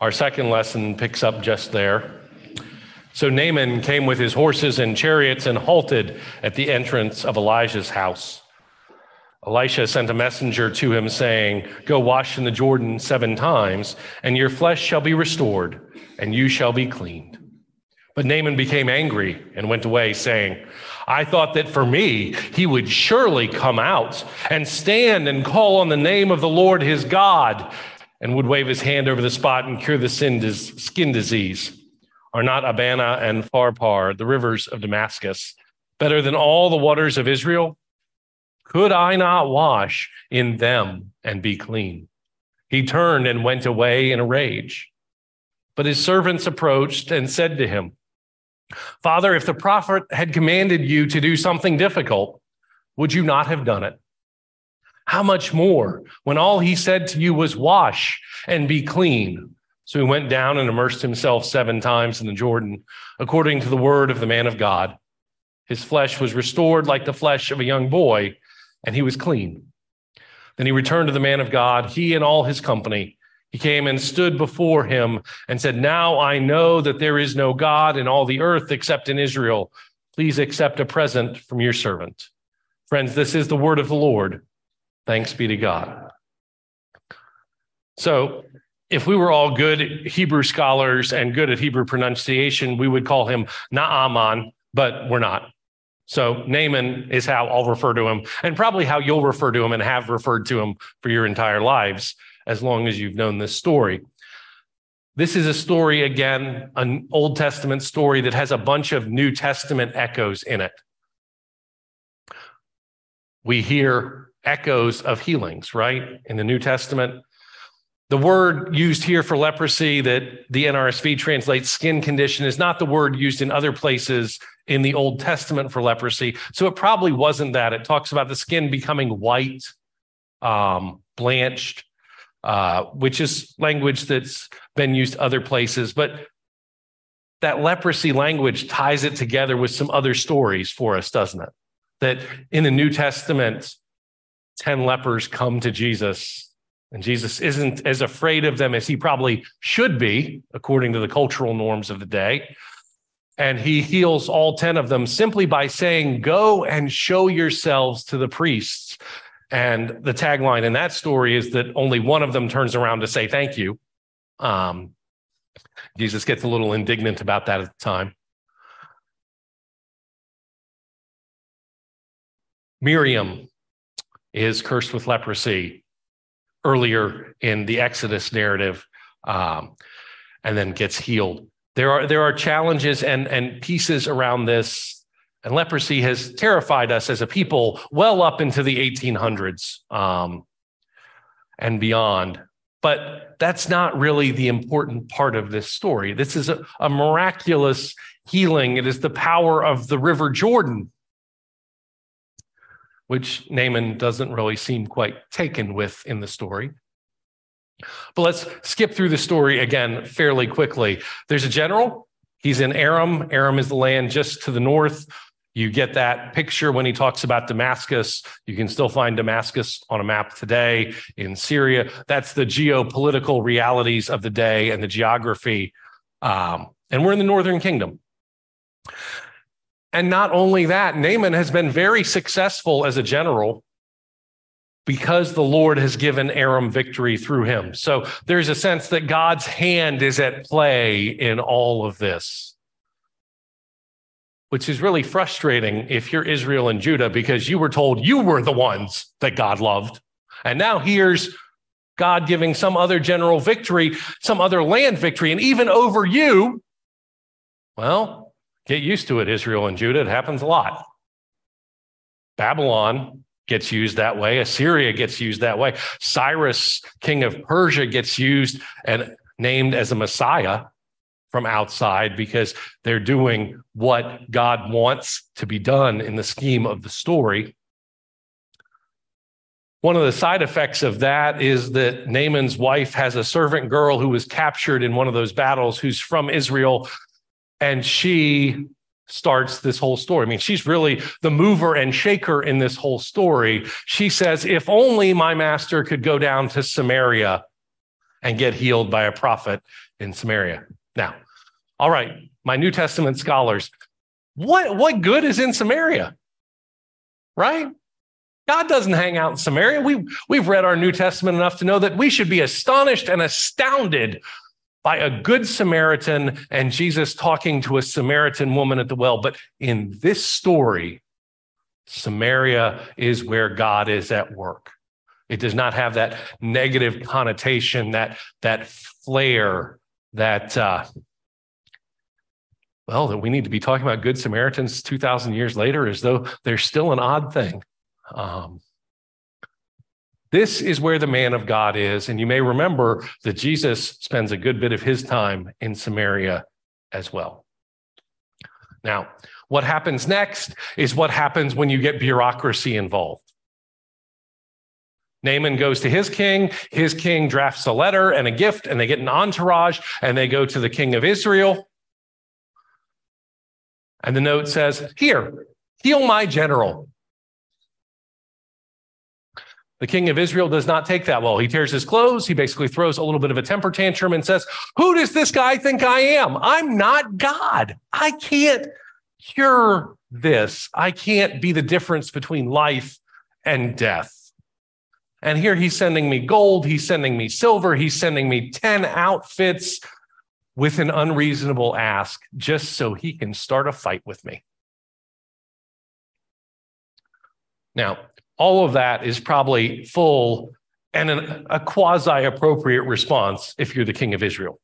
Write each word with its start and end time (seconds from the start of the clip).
Our 0.00 0.12
second 0.12 0.50
lesson 0.50 0.96
picks 0.96 1.22
up 1.22 1.42
just 1.42 1.72
there. 1.72 2.20
So 3.14 3.30
Naaman 3.30 3.80
came 3.80 4.04
with 4.04 4.18
his 4.18 4.34
horses 4.34 4.78
and 4.78 4.94
chariots 4.94 5.46
and 5.46 5.56
halted 5.56 6.20
at 6.42 6.54
the 6.54 6.70
entrance 6.70 7.24
of 7.24 7.38
Elijah's 7.38 7.88
house. 7.88 8.42
Elisha 9.46 9.86
sent 9.86 10.10
a 10.10 10.14
messenger 10.14 10.70
to 10.70 10.92
him 10.92 11.08
saying, 11.08 11.66
Go 11.86 11.98
wash 11.98 12.36
in 12.36 12.44
the 12.44 12.50
Jordan 12.50 12.98
seven 12.98 13.36
times, 13.36 13.96
and 14.22 14.36
your 14.36 14.50
flesh 14.50 14.82
shall 14.82 15.00
be 15.00 15.14
restored, 15.14 15.80
and 16.18 16.34
you 16.34 16.48
shall 16.48 16.72
be 16.72 16.86
cleaned. 16.86 17.38
But 18.14 18.26
Naaman 18.26 18.56
became 18.56 18.88
angry 18.88 19.42
and 19.54 19.68
went 19.68 19.84
away, 19.84 20.12
saying, 20.12 20.66
I 21.06 21.24
thought 21.24 21.54
that 21.54 21.68
for 21.68 21.86
me 21.86 22.34
he 22.54 22.66
would 22.66 22.88
surely 22.88 23.46
come 23.46 23.78
out 23.78 24.24
and 24.50 24.66
stand 24.66 25.28
and 25.28 25.44
call 25.44 25.80
on 25.80 25.88
the 25.88 25.96
name 25.96 26.30
of 26.30 26.40
the 26.40 26.48
Lord 26.48 26.82
his 26.82 27.04
God, 27.04 27.72
and 28.20 28.34
would 28.34 28.46
wave 28.46 28.66
his 28.66 28.80
hand 28.80 29.08
over 29.08 29.20
the 29.20 29.30
spot 29.30 29.66
and 29.66 29.80
cure 29.80 29.98
the 29.98 30.08
skin 30.08 31.12
disease. 31.12 31.78
Are 32.32 32.42
not 32.42 32.64
Abana 32.64 33.18
and 33.22 33.44
Pharpar, 33.44 34.16
the 34.16 34.26
rivers 34.26 34.66
of 34.68 34.80
Damascus, 34.80 35.54
better 35.98 36.20
than 36.20 36.34
all 36.34 36.70
the 36.70 36.76
waters 36.76 37.18
of 37.18 37.28
Israel? 37.28 37.78
Could 38.64 38.92
I 38.92 39.16
not 39.16 39.48
wash 39.48 40.10
in 40.30 40.56
them 40.56 41.12
and 41.22 41.40
be 41.40 41.56
clean? 41.56 42.08
He 42.68 42.84
turned 42.84 43.26
and 43.26 43.44
went 43.44 43.64
away 43.64 44.10
in 44.10 44.20
a 44.20 44.26
rage. 44.26 44.90
But 45.76 45.86
his 45.86 46.02
servants 46.02 46.46
approached 46.46 47.10
and 47.10 47.30
said 47.30 47.58
to 47.58 47.68
him, 47.68 47.92
Father, 49.02 49.34
if 49.34 49.46
the 49.46 49.54
prophet 49.54 50.02
had 50.10 50.32
commanded 50.32 50.80
you 50.80 51.06
to 51.06 51.20
do 51.20 51.36
something 51.36 51.76
difficult, 51.76 52.40
would 52.96 53.12
you 53.12 53.22
not 53.22 53.46
have 53.46 53.64
done 53.64 53.84
it? 53.84 54.00
How 55.06 55.22
much 55.22 55.54
more 55.54 56.02
when 56.24 56.36
all 56.36 56.58
he 56.58 56.74
said 56.76 57.06
to 57.08 57.20
you 57.20 57.32
was, 57.32 57.56
Wash 57.56 58.20
and 58.46 58.68
be 58.68 58.82
clean? 58.82 59.54
So 59.84 60.00
he 60.00 60.04
went 60.04 60.28
down 60.28 60.58
and 60.58 60.68
immersed 60.68 61.00
himself 61.00 61.44
seven 61.44 61.80
times 61.80 62.20
in 62.20 62.26
the 62.26 62.32
Jordan, 62.32 62.84
according 63.20 63.60
to 63.60 63.68
the 63.68 63.76
word 63.76 64.10
of 64.10 64.18
the 64.18 64.26
man 64.26 64.48
of 64.48 64.58
God. 64.58 64.98
His 65.66 65.82
flesh 65.82 66.20
was 66.20 66.34
restored 66.34 66.88
like 66.88 67.04
the 67.04 67.12
flesh 67.12 67.52
of 67.52 67.60
a 67.60 67.64
young 67.64 67.88
boy, 67.88 68.36
and 68.84 68.96
he 68.96 69.02
was 69.02 69.16
clean. 69.16 69.66
Then 70.56 70.66
he 70.66 70.72
returned 70.72 71.06
to 71.08 71.12
the 71.12 71.20
man 71.20 71.40
of 71.40 71.50
God, 71.50 71.90
he 71.90 72.14
and 72.14 72.24
all 72.24 72.42
his 72.42 72.60
company. 72.60 73.16
He 73.52 73.58
came 73.58 73.86
and 73.86 74.00
stood 74.00 74.36
before 74.38 74.84
him 74.84 75.22
and 75.48 75.60
said, 75.60 75.76
Now 75.76 76.18
I 76.18 76.40
know 76.40 76.80
that 76.80 76.98
there 76.98 77.18
is 77.18 77.36
no 77.36 77.54
God 77.54 77.96
in 77.96 78.08
all 78.08 78.24
the 78.24 78.40
earth 78.40 78.72
except 78.72 79.08
in 79.08 79.18
Israel. 79.20 79.72
Please 80.14 80.38
accept 80.38 80.80
a 80.80 80.84
present 80.84 81.38
from 81.38 81.60
your 81.60 81.72
servant. 81.72 82.24
Friends, 82.88 83.14
this 83.14 83.34
is 83.34 83.48
the 83.48 83.56
word 83.56 83.78
of 83.78 83.88
the 83.88 83.94
Lord. 83.94 84.44
Thanks 85.06 85.32
be 85.32 85.46
to 85.48 85.56
God. 85.56 86.10
So, 87.98 88.44
if 88.88 89.06
we 89.06 89.16
were 89.16 89.32
all 89.32 89.56
good 89.56 90.06
Hebrew 90.06 90.44
scholars 90.44 91.12
and 91.12 91.34
good 91.34 91.50
at 91.50 91.58
Hebrew 91.58 91.84
pronunciation, 91.84 92.76
we 92.76 92.86
would 92.86 93.04
call 93.04 93.26
him 93.26 93.46
Naaman, 93.72 94.52
but 94.74 95.10
we're 95.10 95.18
not. 95.18 95.50
So 96.06 96.44
Naaman 96.46 97.10
is 97.10 97.26
how 97.26 97.48
I'll 97.48 97.68
refer 97.68 97.92
to 97.94 98.06
him, 98.06 98.22
and 98.44 98.56
probably 98.56 98.84
how 98.84 99.00
you'll 99.00 99.24
refer 99.24 99.50
to 99.50 99.64
him 99.64 99.72
and 99.72 99.82
have 99.82 100.08
referred 100.08 100.46
to 100.46 100.60
him 100.60 100.76
for 101.02 101.08
your 101.08 101.26
entire 101.26 101.60
lives, 101.60 102.14
as 102.46 102.62
long 102.62 102.86
as 102.86 102.98
you've 102.98 103.16
known 103.16 103.38
this 103.38 103.56
story. 103.56 104.02
This 105.16 105.34
is 105.34 105.46
a 105.46 105.54
story, 105.54 106.02
again, 106.02 106.70
an 106.76 107.08
Old 107.10 107.36
Testament 107.36 107.82
story 107.82 108.20
that 108.20 108.34
has 108.34 108.52
a 108.52 108.58
bunch 108.58 108.92
of 108.92 109.08
New 109.08 109.32
Testament 109.32 109.92
echoes 109.94 110.44
in 110.44 110.60
it. 110.60 110.72
We 113.42 113.62
hear 113.62 114.25
echoes 114.46 115.02
of 115.02 115.20
healings, 115.20 115.74
right? 115.74 116.20
In 116.26 116.36
the 116.36 116.44
New 116.44 116.58
Testament, 116.58 117.22
the 118.08 118.16
word 118.16 118.74
used 118.74 119.02
here 119.02 119.24
for 119.24 119.36
leprosy 119.36 120.00
that 120.00 120.22
the 120.50 120.66
NRSV 120.66 121.18
translates 121.18 121.68
skin 121.68 122.00
condition 122.00 122.46
is 122.46 122.56
not 122.56 122.78
the 122.78 122.86
word 122.86 123.16
used 123.16 123.42
in 123.42 123.50
other 123.50 123.72
places 123.72 124.38
in 124.68 124.82
the 124.82 124.94
Old 124.94 125.18
Testament 125.18 125.72
for 125.72 125.82
leprosy. 125.82 126.36
So 126.52 126.68
it 126.68 126.76
probably 126.76 127.12
wasn't 127.12 127.54
that. 127.54 127.72
It 127.72 127.84
talks 127.84 128.12
about 128.12 128.28
the 128.28 128.36
skin 128.36 128.70
becoming 128.70 129.08
white, 129.08 129.64
um, 130.40 131.02
blanched, 131.16 131.84
uh, 132.44 132.84
which 132.84 133.20
is 133.20 133.54
language 133.58 134.04
that's 134.04 134.48
been 134.76 134.94
used 134.94 135.16
other 135.16 135.40
places. 135.40 135.92
But 135.92 136.28
that 137.40 137.60
leprosy 137.60 138.12
language 138.12 138.68
ties 138.68 139.02
it 139.02 139.16
together 139.16 139.56
with 139.56 139.72
some 139.72 139.90
other 139.90 140.14
stories 140.14 140.70
for 140.70 140.96
us, 140.96 141.10
doesn't 141.10 141.42
it? 141.42 141.50
That 142.00 142.18
in 142.52 142.62
the 142.62 142.70
New 142.70 142.90
Testament, 142.90 143.74
10 144.58 144.84
lepers 144.84 145.28
come 145.28 145.60
to 145.60 145.70
Jesus 145.70 146.46
and 146.92 147.02
Jesus 147.02 147.40
isn't 147.40 147.86
as 147.86 148.00
afraid 148.00 148.44
of 148.44 148.58
them 148.58 148.74
as 148.74 148.86
he 148.86 148.96
probably 148.96 149.44
should 149.60 149.98
be, 149.98 150.42
according 150.54 150.92
to 150.92 151.00
the 151.00 151.08
cultural 151.08 151.54
norms 151.54 151.90
of 151.90 152.00
the 152.00 152.06
day. 152.06 152.56
And 153.38 153.58
he 153.58 153.82
heals 153.82 154.28
all 154.28 154.56
10 154.56 154.76
of 154.76 154.88
them 154.88 155.06
simply 155.06 155.46
by 155.46 155.66
saying, 155.66 156.22
Go 156.22 156.64
and 156.64 156.90
show 156.90 157.26
yourselves 157.26 158.04
to 158.04 158.18
the 158.18 158.28
priests. 158.28 158.96
And 159.50 160.02
the 160.02 160.14
tagline 160.14 160.64
in 160.64 160.72
that 160.72 160.92
story 160.92 161.36
is 161.36 161.50
that 161.50 161.66
only 161.74 162.00
one 162.00 162.22
of 162.22 162.32
them 162.32 162.48
turns 162.48 162.74
around 162.74 163.00
to 163.00 163.06
say 163.06 163.28
thank 163.28 163.58
you. 163.58 163.78
Um, 164.38 164.94
Jesus 165.98 166.24
gets 166.24 166.44
a 166.44 166.48
little 166.48 166.72
indignant 166.72 167.20
about 167.20 167.46
that 167.46 167.60
at 167.60 167.66
the 167.66 167.84
time. 167.84 168.14
Miriam 172.80 173.48
is 174.36 174.62
cursed 174.62 174.92
with 174.92 175.06
leprosy 175.06 175.82
earlier 176.64 177.34
in 177.40 177.64
the 177.66 177.80
Exodus 177.80 178.32
narrative, 178.32 178.86
um, 179.24 179.76
and 180.44 180.56
then 180.56 180.72
gets 180.72 180.98
healed. 180.98 181.48
There 181.74 181.90
are 181.90 182.06
there 182.06 182.22
are 182.22 182.32
challenges 182.32 183.02
and 183.02 183.26
and 183.28 183.60
pieces 183.62 184.06
around 184.06 184.44
this, 184.44 185.04
and 185.42 185.54
leprosy 185.54 186.02
has 186.02 186.32
terrified 186.34 186.92
us 186.92 187.08
as 187.08 187.22
a 187.22 187.26
people 187.26 187.80
well 187.90 188.22
up 188.22 188.40
into 188.40 188.62
the 188.62 188.76
1800s 188.90 189.78
um, 189.90 190.44
and 191.58 191.80
beyond. 191.80 192.40
But 192.82 193.36
that's 193.38 193.68
not 193.68 193.98
really 193.98 194.30
the 194.30 194.48
important 194.48 195.08
part 195.08 195.34
of 195.34 195.50
this 195.50 195.68
story. 195.68 196.12
This 196.12 196.36
is 196.36 196.48
a, 196.48 196.64
a 196.78 196.88
miraculous 196.88 197.94
healing. 198.28 198.76
It 198.76 198.86
is 198.86 199.00
the 199.00 199.10
power 199.10 199.64
of 199.64 199.88
the 199.88 199.98
River 199.98 200.30
Jordan 200.30 200.92
which 203.06 203.48
Naaman 203.50 203.98
doesn't 203.98 204.32
really 204.32 204.56
seem 204.56 204.86
quite 204.86 205.14
taken 205.30 205.74
with 205.74 206.04
in 206.06 206.20
the 206.20 206.26
story. 206.26 206.70
But 208.14 208.22
let's 208.22 208.46
skip 208.62 208.94
through 208.94 209.10
the 209.10 209.18
story 209.18 209.60
again 209.60 210.04
fairly 210.06 210.46
quickly. 210.46 211.02
There's 211.28 211.44
a 211.44 211.48
general, 211.48 212.08
he's 212.38 212.60
in 212.60 212.72
Aram. 212.72 213.28
Aram 213.30 213.58
is 213.58 213.68
the 213.68 213.76
land 213.76 214.10
just 214.10 214.42
to 214.44 214.50
the 214.50 214.60
north. 214.60 215.06
You 215.54 215.70
get 215.70 215.94
that 215.94 216.34
picture 216.34 216.70
when 216.70 216.84
he 216.84 216.92
talks 216.92 217.24
about 217.24 217.46
Damascus. 217.46 218.22
You 218.46 218.56
can 218.56 218.68
still 218.68 218.90
find 218.90 219.16
Damascus 219.16 219.82
on 219.88 220.00
a 220.00 220.04
map 220.04 220.34
today 220.34 220.92
in 221.16 221.34
Syria. 221.34 221.90
That's 222.06 222.34
the 222.34 222.44
geopolitical 222.44 223.42
realities 223.42 224.10
of 224.10 224.20
the 224.20 224.28
day 224.28 224.70
and 224.70 224.82
the 224.82 224.86
geography. 224.86 225.72
Um, 226.20 226.68
and 226.90 227.04
we're 227.04 227.12
in 227.12 227.18
the 227.18 227.24
northern 227.24 227.58
kingdom. 227.58 228.00
And 229.96 230.10
not 230.10 230.30
only 230.30 230.66
that, 230.66 230.94
Naaman 230.98 231.32
has 231.32 231.50
been 231.50 231.70
very 231.70 232.04
successful 232.04 232.84
as 232.84 232.98
a 232.98 233.02
general 233.02 233.64
because 234.84 235.32
the 235.32 235.42
Lord 235.42 235.78
has 235.78 235.96
given 235.96 236.30
Aram 236.30 236.70
victory 236.70 237.16
through 237.16 237.44
him. 237.44 237.74
So 237.74 238.06
there's 238.26 238.50
a 238.50 238.54
sense 238.54 238.88
that 238.88 239.06
God's 239.06 239.46
hand 239.46 240.02
is 240.02 240.20
at 240.20 240.44
play 240.44 241.06
in 241.06 241.40
all 241.40 241.86
of 241.86 241.96
this, 241.96 242.54
which 244.50 244.68
is 244.68 244.82
really 244.82 245.02
frustrating 245.02 245.86
if 245.88 246.12
you're 246.12 246.22
Israel 246.22 246.68
and 246.68 246.82
Judah 246.82 247.08
because 247.08 247.48
you 247.48 247.58
were 247.58 247.70
told 247.70 248.04
you 248.04 248.20
were 248.20 248.42
the 248.42 248.52
ones 248.52 249.14
that 249.20 249.34
God 249.34 249.60
loved. 249.60 250.02
And 250.44 250.58
now 250.58 250.78
here's 250.78 251.34
God 251.96 252.26
giving 252.26 252.52
some 252.52 252.76
other 252.76 253.00
general 253.00 253.40
victory, 253.40 253.96
some 254.20 254.42
other 254.42 254.62
land 254.62 254.98
victory, 254.98 255.32
and 255.32 255.40
even 255.40 255.70
over 255.70 256.04
you. 256.04 256.62
Well, 257.78 258.25
Get 258.66 258.82
used 258.82 259.08
to 259.08 259.20
it, 259.20 259.28
Israel 259.28 259.66
and 259.66 259.76
Judah. 259.76 260.00
It 260.00 260.08
happens 260.08 260.42
a 260.42 260.46
lot. 260.46 260.84
Babylon 262.36 263.24
gets 263.46 263.70
used 263.70 263.96
that 263.96 264.18
way. 264.18 264.38
Assyria 264.38 264.92
gets 264.92 265.20
used 265.20 265.40
that 265.40 265.58
way. 265.58 265.76
Cyrus, 266.00 266.82
king 267.00 267.22
of 267.22 267.40
Persia, 267.44 267.86
gets 267.86 268.18
used 268.18 268.60
and 268.84 269.14
named 269.38 269.74
as 269.74 269.92
a 269.92 269.94
Messiah 269.94 270.64
from 271.30 271.46
outside 271.46 272.16
because 272.16 272.54
they're 272.82 273.00
doing 273.00 273.60
what 273.74 274.30
God 274.30 274.72
wants 274.72 275.28
to 275.36 275.46
be 275.46 275.58
done 275.58 276.00
in 276.00 276.16
the 276.16 276.24
scheme 276.24 276.66
of 276.66 276.82
the 276.82 276.88
story. 276.88 277.54
One 279.82 279.96
of 279.96 280.02
the 280.02 280.12
side 280.12 280.42
effects 280.42 280.82
of 280.82 281.00
that 281.00 281.40
is 281.40 281.72
that 281.72 282.08
Naaman's 282.08 282.56
wife 282.58 282.94
has 282.94 283.14
a 283.14 283.22
servant 283.22 283.68
girl 283.68 284.00
who 284.00 284.08
was 284.08 284.24
captured 284.24 284.82
in 284.82 284.94
one 284.94 285.06
of 285.06 285.14
those 285.14 285.32
battles 285.32 285.78
who's 285.78 286.00
from 286.00 286.28
Israel 286.28 286.88
and 287.60 287.84
she 287.84 288.66
starts 289.08 289.60
this 289.60 289.78
whole 289.78 289.96
story. 289.96 290.26
I 290.26 290.28
mean, 290.28 290.38
she's 290.38 290.66
really 290.66 291.00
the 291.22 291.30
mover 291.30 291.74
and 291.74 291.94
shaker 291.94 292.42
in 292.42 292.58
this 292.58 292.76
whole 292.76 292.98
story. 292.98 293.64
She 293.86 294.08
says, 294.08 294.44
If 294.44 294.68
only 294.68 295.14
my 295.14 295.34
master 295.34 295.84
could 295.84 296.02
go 296.02 296.18
down 296.18 296.48
to 296.50 296.62
Samaria 296.62 297.44
and 298.22 298.38
get 298.38 298.54
healed 298.54 298.90
by 298.90 299.04
a 299.04 299.12
prophet 299.12 299.62
in 300.00 300.12
Samaria. 300.12 300.64
Now, 300.96 301.14
all 301.78 301.90
right, 301.90 302.30
my 302.44 302.56
New 302.56 302.70
Testament 302.70 303.18
scholars, 303.18 303.70
what, 304.34 304.76
what 304.76 305.00
good 305.00 305.24
is 305.24 305.38
in 305.38 305.52
Samaria? 305.52 306.16
Right? 307.36 307.68
God 308.48 308.68
doesn't 308.68 308.92
hang 308.92 309.16
out 309.16 309.32
in 309.32 309.36
Samaria. 309.36 309.80
We, 309.80 310.06
we've 310.28 310.48
read 310.48 310.64
our 310.64 310.76
New 310.76 310.92
Testament 310.92 311.36
enough 311.36 311.58
to 311.58 311.64
know 311.64 311.78
that 311.78 311.96
we 311.96 312.10
should 312.10 312.30
be 312.30 312.40
astonished 312.40 313.08
and 313.08 313.20
astounded 313.20 314.22
by 314.86 314.98
a 314.98 315.10
good 315.10 315.48
Samaritan 315.48 316.38
and 316.48 316.70
Jesus 316.70 317.12
talking 317.12 317.60
to 317.62 317.76
a 317.76 317.82
Samaritan 317.82 318.54
woman 318.54 318.78
at 318.78 318.86
the 318.86 318.94
well. 318.94 319.20
But 319.20 319.36
in 319.58 319.98
this 320.00 320.24
story, 320.24 321.02
Samaria 321.88 322.86
is 322.96 323.24
where 323.24 323.48
God 323.48 323.88
is 323.88 324.12
at 324.12 324.30
work. 324.30 324.70
It 325.28 325.40
does 325.40 325.56
not 325.56 325.74
have 325.74 325.94
that 325.94 326.16
negative 326.40 327.02
connotation, 327.02 327.90
that, 327.90 328.16
that 328.42 328.68
flair, 328.68 329.80
that, 330.12 330.56
uh, 330.56 330.84
well, 332.86 333.08
that 333.08 333.18
we 333.18 333.28
need 333.28 333.42
to 333.42 333.50
be 333.50 333.58
talking 333.58 333.84
about 333.84 334.02
Good 334.02 334.16
Samaritans 334.16 334.84
2,000 334.84 335.32
years 335.32 335.56
later 335.56 335.88
as 335.88 336.00
though 336.00 336.28
they're 336.44 336.58
still 336.58 336.92
an 336.92 337.00
odd 337.00 337.34
thing. 337.34 337.60
Um, 338.14 338.60
this 340.36 340.60
is 340.60 340.82
where 340.82 340.98
the 340.98 341.06
man 341.06 341.32
of 341.32 341.46
God 341.46 341.76
is. 341.76 342.10
And 342.10 342.20
you 342.20 342.26
may 342.26 342.42
remember 342.42 343.08
that 343.24 343.32
Jesus 343.32 343.88
spends 344.00 344.32
a 344.32 344.36
good 344.36 344.60
bit 344.60 344.70
of 344.70 344.82
his 344.82 345.02
time 345.02 345.50
in 345.62 345.74
Samaria 345.74 346.44
as 346.92 347.10
well. 347.10 347.46
Now, 348.84 349.08
what 349.48 349.64
happens 349.64 350.06
next 350.06 350.54
is 350.76 350.94
what 350.94 351.10
happens 351.10 351.54
when 351.54 351.70
you 351.70 351.78
get 351.78 351.98
bureaucracy 351.98 352.76
involved. 352.76 353.22
Naaman 355.22 355.56
goes 355.56 355.80
to 355.80 355.88
his 355.88 356.10
king. 356.10 356.50
His 356.70 356.92
king 356.92 357.28
drafts 357.28 357.64
a 357.64 357.72
letter 357.72 358.10
and 358.10 358.28
a 358.28 358.30
gift, 358.30 358.66
and 358.66 358.78
they 358.78 358.86
get 358.86 358.98
an 358.98 359.08
entourage 359.08 359.80
and 360.02 360.18
they 360.18 360.28
go 360.28 360.44
to 360.44 360.60
the 360.60 360.68
king 360.68 360.94
of 360.94 361.02
Israel. 361.02 361.66
And 364.04 364.14
the 364.14 364.20
note 364.20 364.48
says, 364.48 364.92
Here, 364.98 365.46
heal 365.82 366.06
my 366.06 366.26
general. 366.26 366.88
The 369.78 369.86
king 369.86 370.08
of 370.08 370.18
Israel 370.18 370.48
does 370.48 370.66
not 370.66 370.86
take 370.86 371.04
that 371.04 371.22
well. 371.22 371.36
He 371.36 371.48
tears 371.48 371.70
his 371.70 371.84
clothes. 371.84 372.26
He 372.26 372.32
basically 372.32 372.68
throws 372.68 372.96
a 372.96 373.04
little 373.04 373.20
bit 373.20 373.30
of 373.30 373.36
a 373.36 373.42
temper 373.42 373.70
tantrum 373.70 374.14
and 374.14 374.24
says, 374.24 374.46
Who 374.76 374.94
does 374.94 375.12
this 375.12 375.30
guy 375.30 375.58
think 375.58 375.82
I 375.82 376.00
am? 376.00 376.36
I'm 376.38 376.78
not 376.78 377.18
God. 377.18 377.76
I 377.92 378.12
can't 378.12 378.66
cure 379.22 379.96
this. 380.10 380.70
I 380.72 380.92
can't 380.92 381.42
be 381.42 381.52
the 381.52 381.62
difference 381.62 382.10
between 382.10 382.46
life 382.46 382.98
and 383.44 383.76
death. 383.76 384.32
And 385.22 385.38
here 385.38 385.54
he's 385.54 385.76
sending 385.76 386.08
me 386.08 386.20
gold, 386.20 386.66
he's 386.66 386.86
sending 386.86 387.16
me 387.16 387.28
silver, 387.28 387.74
he's 387.74 387.94
sending 387.94 388.28
me 388.28 388.50
10 388.50 388.84
outfits 388.84 389.80
with 390.54 390.78
an 390.78 390.90
unreasonable 390.90 391.76
ask 391.76 392.20
just 392.36 392.74
so 392.74 392.94
he 392.94 393.12
can 393.12 393.34
start 393.34 393.68
a 393.68 393.72
fight 393.72 394.02
with 394.06 394.24
me. 394.24 394.42
Now, 397.74 397.98
all 398.38 398.64
of 398.64 398.74
that 398.74 399.04
is 399.04 399.20
probably 399.20 399.84
full 399.84 400.52
and 400.92 401.10
an, 401.10 401.46
a 401.50 401.60
quasi 401.60 402.24
appropriate 402.24 402.82
response 402.82 403.54
if 403.58 403.74
you're 403.74 403.84
the 403.84 403.92
king 403.92 404.14
of 404.14 404.22
Israel. 404.22 404.60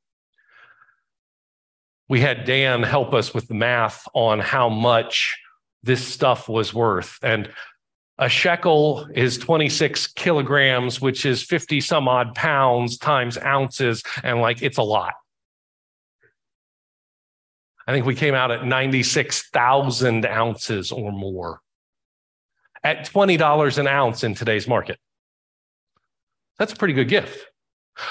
We 2.09 2.21
had 2.21 2.45
Dan 2.45 2.83
help 2.83 3.15
us 3.15 3.33
with 3.33 3.49
the 3.49 3.55
math 3.55 4.07
on 4.15 4.41
how 4.41 4.69
much 4.69 5.39
this 5.83 6.07
stuff 6.07 6.49
was 6.49 6.75
worth. 6.75 7.19
And 7.23 7.51
a 8.19 8.29
shekel 8.29 9.09
is 9.15 9.39
26 9.39 10.09
kilograms, 10.09 11.01
which 11.01 11.25
is 11.25 11.43
50 11.43 11.81
some 11.81 12.09
odd 12.09 12.35
pounds 12.35 12.99
times 12.99 13.39
ounces. 13.39 14.03
And 14.23 14.41
like, 14.41 14.63
it's 14.63 14.79
a 14.79 14.83
lot. 14.83 15.15
I 17.87 17.93
think 17.93 18.07
we 18.07 18.15
came 18.15 18.35
out 18.35 18.51
at 18.51 18.65
96,000 18.65 20.27
ounces 20.27 20.93
or 20.93 21.11
more 21.11 21.62
at 22.85 23.09
$20 23.09 23.79
an 23.79 23.87
ounce 23.87 24.25
in 24.25 24.35
today's 24.35 24.67
market. 24.67 24.99
That's 26.59 26.73
a 26.73 26.77
pretty 26.77 26.95
good 26.95 27.09
gift. 27.09 27.47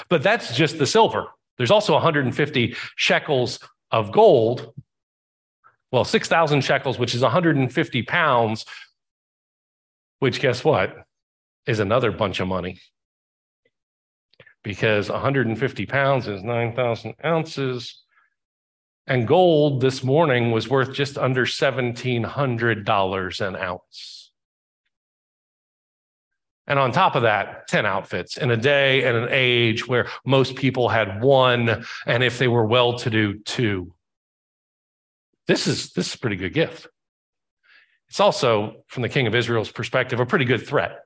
But 0.08 0.22
that's 0.22 0.56
just 0.56 0.78
the 0.78 0.86
silver. 0.86 1.26
There's 1.58 1.70
also 1.70 1.92
150 1.92 2.76
shekels 2.96 3.58
of 3.90 4.12
gold. 4.12 4.72
Well, 5.90 6.04
6,000 6.04 6.62
shekels, 6.62 6.98
which 6.98 7.14
is 7.14 7.22
150 7.22 8.02
pounds, 8.02 8.64
which 10.20 10.40
guess 10.40 10.64
what? 10.64 11.04
Is 11.66 11.78
another 11.78 12.10
bunch 12.10 12.40
of 12.40 12.48
money. 12.48 12.80
Because 14.64 15.10
150 15.10 15.86
pounds 15.86 16.28
is 16.28 16.42
9,000 16.42 17.14
ounces. 17.24 18.02
And 19.06 19.26
gold 19.26 19.80
this 19.80 20.04
morning 20.04 20.52
was 20.52 20.68
worth 20.68 20.94
just 20.94 21.18
under 21.18 21.44
$1,700 21.44 23.46
an 23.46 23.56
ounce. 23.56 24.31
And 26.66 26.78
on 26.78 26.92
top 26.92 27.16
of 27.16 27.22
that, 27.22 27.66
10 27.68 27.86
outfits 27.86 28.36
in 28.36 28.50
a 28.50 28.56
day 28.56 29.04
and 29.04 29.16
an 29.16 29.28
age 29.30 29.86
where 29.88 30.08
most 30.24 30.54
people 30.54 30.88
had 30.88 31.20
one, 31.20 31.84
and 32.06 32.22
if 32.22 32.38
they 32.38 32.48
were 32.48 32.64
well 32.64 32.98
to 32.98 33.10
do, 33.10 33.38
two. 33.40 33.92
This 35.48 35.66
is 35.66 35.92
this 35.92 36.08
is 36.08 36.14
a 36.14 36.18
pretty 36.18 36.36
good 36.36 36.54
gift. 36.54 36.86
It's 38.08 38.20
also, 38.20 38.84
from 38.88 39.02
the 39.02 39.08
king 39.08 39.26
of 39.26 39.34
Israel's 39.34 39.72
perspective, 39.72 40.20
a 40.20 40.26
pretty 40.26 40.44
good 40.44 40.66
threat. 40.66 41.00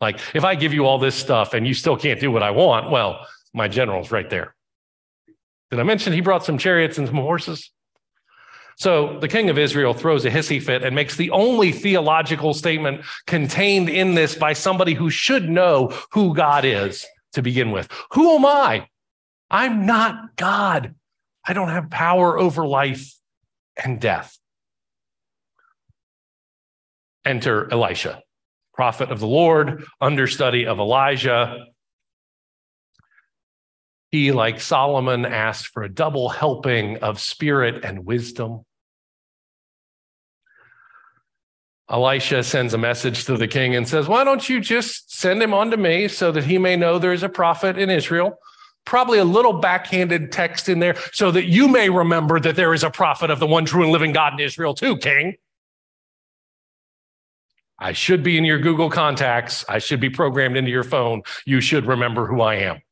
Like, 0.00 0.18
if 0.34 0.42
I 0.42 0.54
give 0.54 0.72
you 0.72 0.86
all 0.86 0.98
this 0.98 1.14
stuff 1.14 1.54
and 1.54 1.66
you 1.66 1.74
still 1.74 1.96
can't 1.96 2.18
do 2.18 2.30
what 2.30 2.42
I 2.42 2.50
want, 2.50 2.90
well, 2.90 3.26
my 3.52 3.68
general's 3.68 4.10
right 4.10 4.28
there. 4.28 4.54
Did 5.70 5.80
I 5.80 5.82
mention 5.82 6.12
he 6.12 6.20
brought 6.20 6.44
some 6.44 6.58
chariots 6.58 6.98
and 6.98 7.06
some 7.06 7.16
horses? 7.16 7.70
So 8.76 9.18
the 9.20 9.28
king 9.28 9.50
of 9.50 9.58
Israel 9.58 9.94
throws 9.94 10.24
a 10.24 10.30
hissy 10.30 10.60
fit 10.62 10.82
and 10.82 10.94
makes 10.94 11.16
the 11.16 11.30
only 11.30 11.72
theological 11.72 12.54
statement 12.54 13.02
contained 13.26 13.88
in 13.88 14.14
this 14.14 14.34
by 14.34 14.52
somebody 14.52 14.94
who 14.94 15.10
should 15.10 15.48
know 15.48 15.92
who 16.12 16.34
God 16.34 16.64
is 16.64 17.06
to 17.34 17.42
begin 17.42 17.70
with. 17.70 17.88
Who 18.12 18.34
am 18.36 18.44
I? 18.44 18.88
I'm 19.50 19.86
not 19.86 20.36
God. 20.36 20.94
I 21.46 21.52
don't 21.52 21.68
have 21.68 21.90
power 21.90 22.38
over 22.38 22.66
life 22.66 23.14
and 23.82 24.00
death. 24.00 24.38
Enter 27.24 27.72
Elisha, 27.72 28.22
prophet 28.72 29.10
of 29.10 29.20
the 29.20 29.26
Lord, 29.26 29.84
understudy 30.00 30.66
of 30.66 30.78
Elijah. 30.78 31.66
He, 34.14 34.30
like 34.30 34.60
Solomon, 34.60 35.26
asked 35.26 35.66
for 35.66 35.82
a 35.82 35.88
double 35.88 36.28
helping 36.28 36.98
of 36.98 37.18
spirit 37.18 37.84
and 37.84 38.06
wisdom. 38.06 38.64
Elisha 41.90 42.44
sends 42.44 42.74
a 42.74 42.78
message 42.78 43.24
to 43.24 43.36
the 43.36 43.48
king 43.48 43.74
and 43.74 43.88
says, 43.88 44.06
Why 44.06 44.22
don't 44.22 44.48
you 44.48 44.60
just 44.60 45.12
send 45.12 45.42
him 45.42 45.52
on 45.52 45.72
to 45.72 45.76
me 45.76 46.06
so 46.06 46.30
that 46.30 46.44
he 46.44 46.58
may 46.58 46.76
know 46.76 47.00
there's 47.00 47.24
a 47.24 47.28
prophet 47.28 47.76
in 47.76 47.90
Israel? 47.90 48.38
Probably 48.84 49.18
a 49.18 49.24
little 49.24 49.54
backhanded 49.54 50.30
text 50.30 50.68
in 50.68 50.78
there 50.78 50.94
so 51.12 51.32
that 51.32 51.46
you 51.46 51.66
may 51.66 51.90
remember 51.90 52.38
that 52.38 52.54
there 52.54 52.72
is 52.72 52.84
a 52.84 52.90
prophet 52.90 53.30
of 53.30 53.40
the 53.40 53.48
one 53.48 53.64
true 53.64 53.82
and 53.82 53.90
living 53.90 54.12
God 54.12 54.34
in 54.34 54.38
Israel, 54.38 54.74
too, 54.74 54.96
king. 54.96 55.34
I 57.80 57.94
should 57.94 58.22
be 58.22 58.38
in 58.38 58.44
your 58.44 58.60
Google 58.60 58.90
contacts. 58.90 59.64
I 59.68 59.80
should 59.80 59.98
be 59.98 60.08
programmed 60.08 60.56
into 60.56 60.70
your 60.70 60.84
phone. 60.84 61.22
You 61.44 61.60
should 61.60 61.86
remember 61.86 62.28
who 62.28 62.42
I 62.42 62.54
am. 62.58 62.83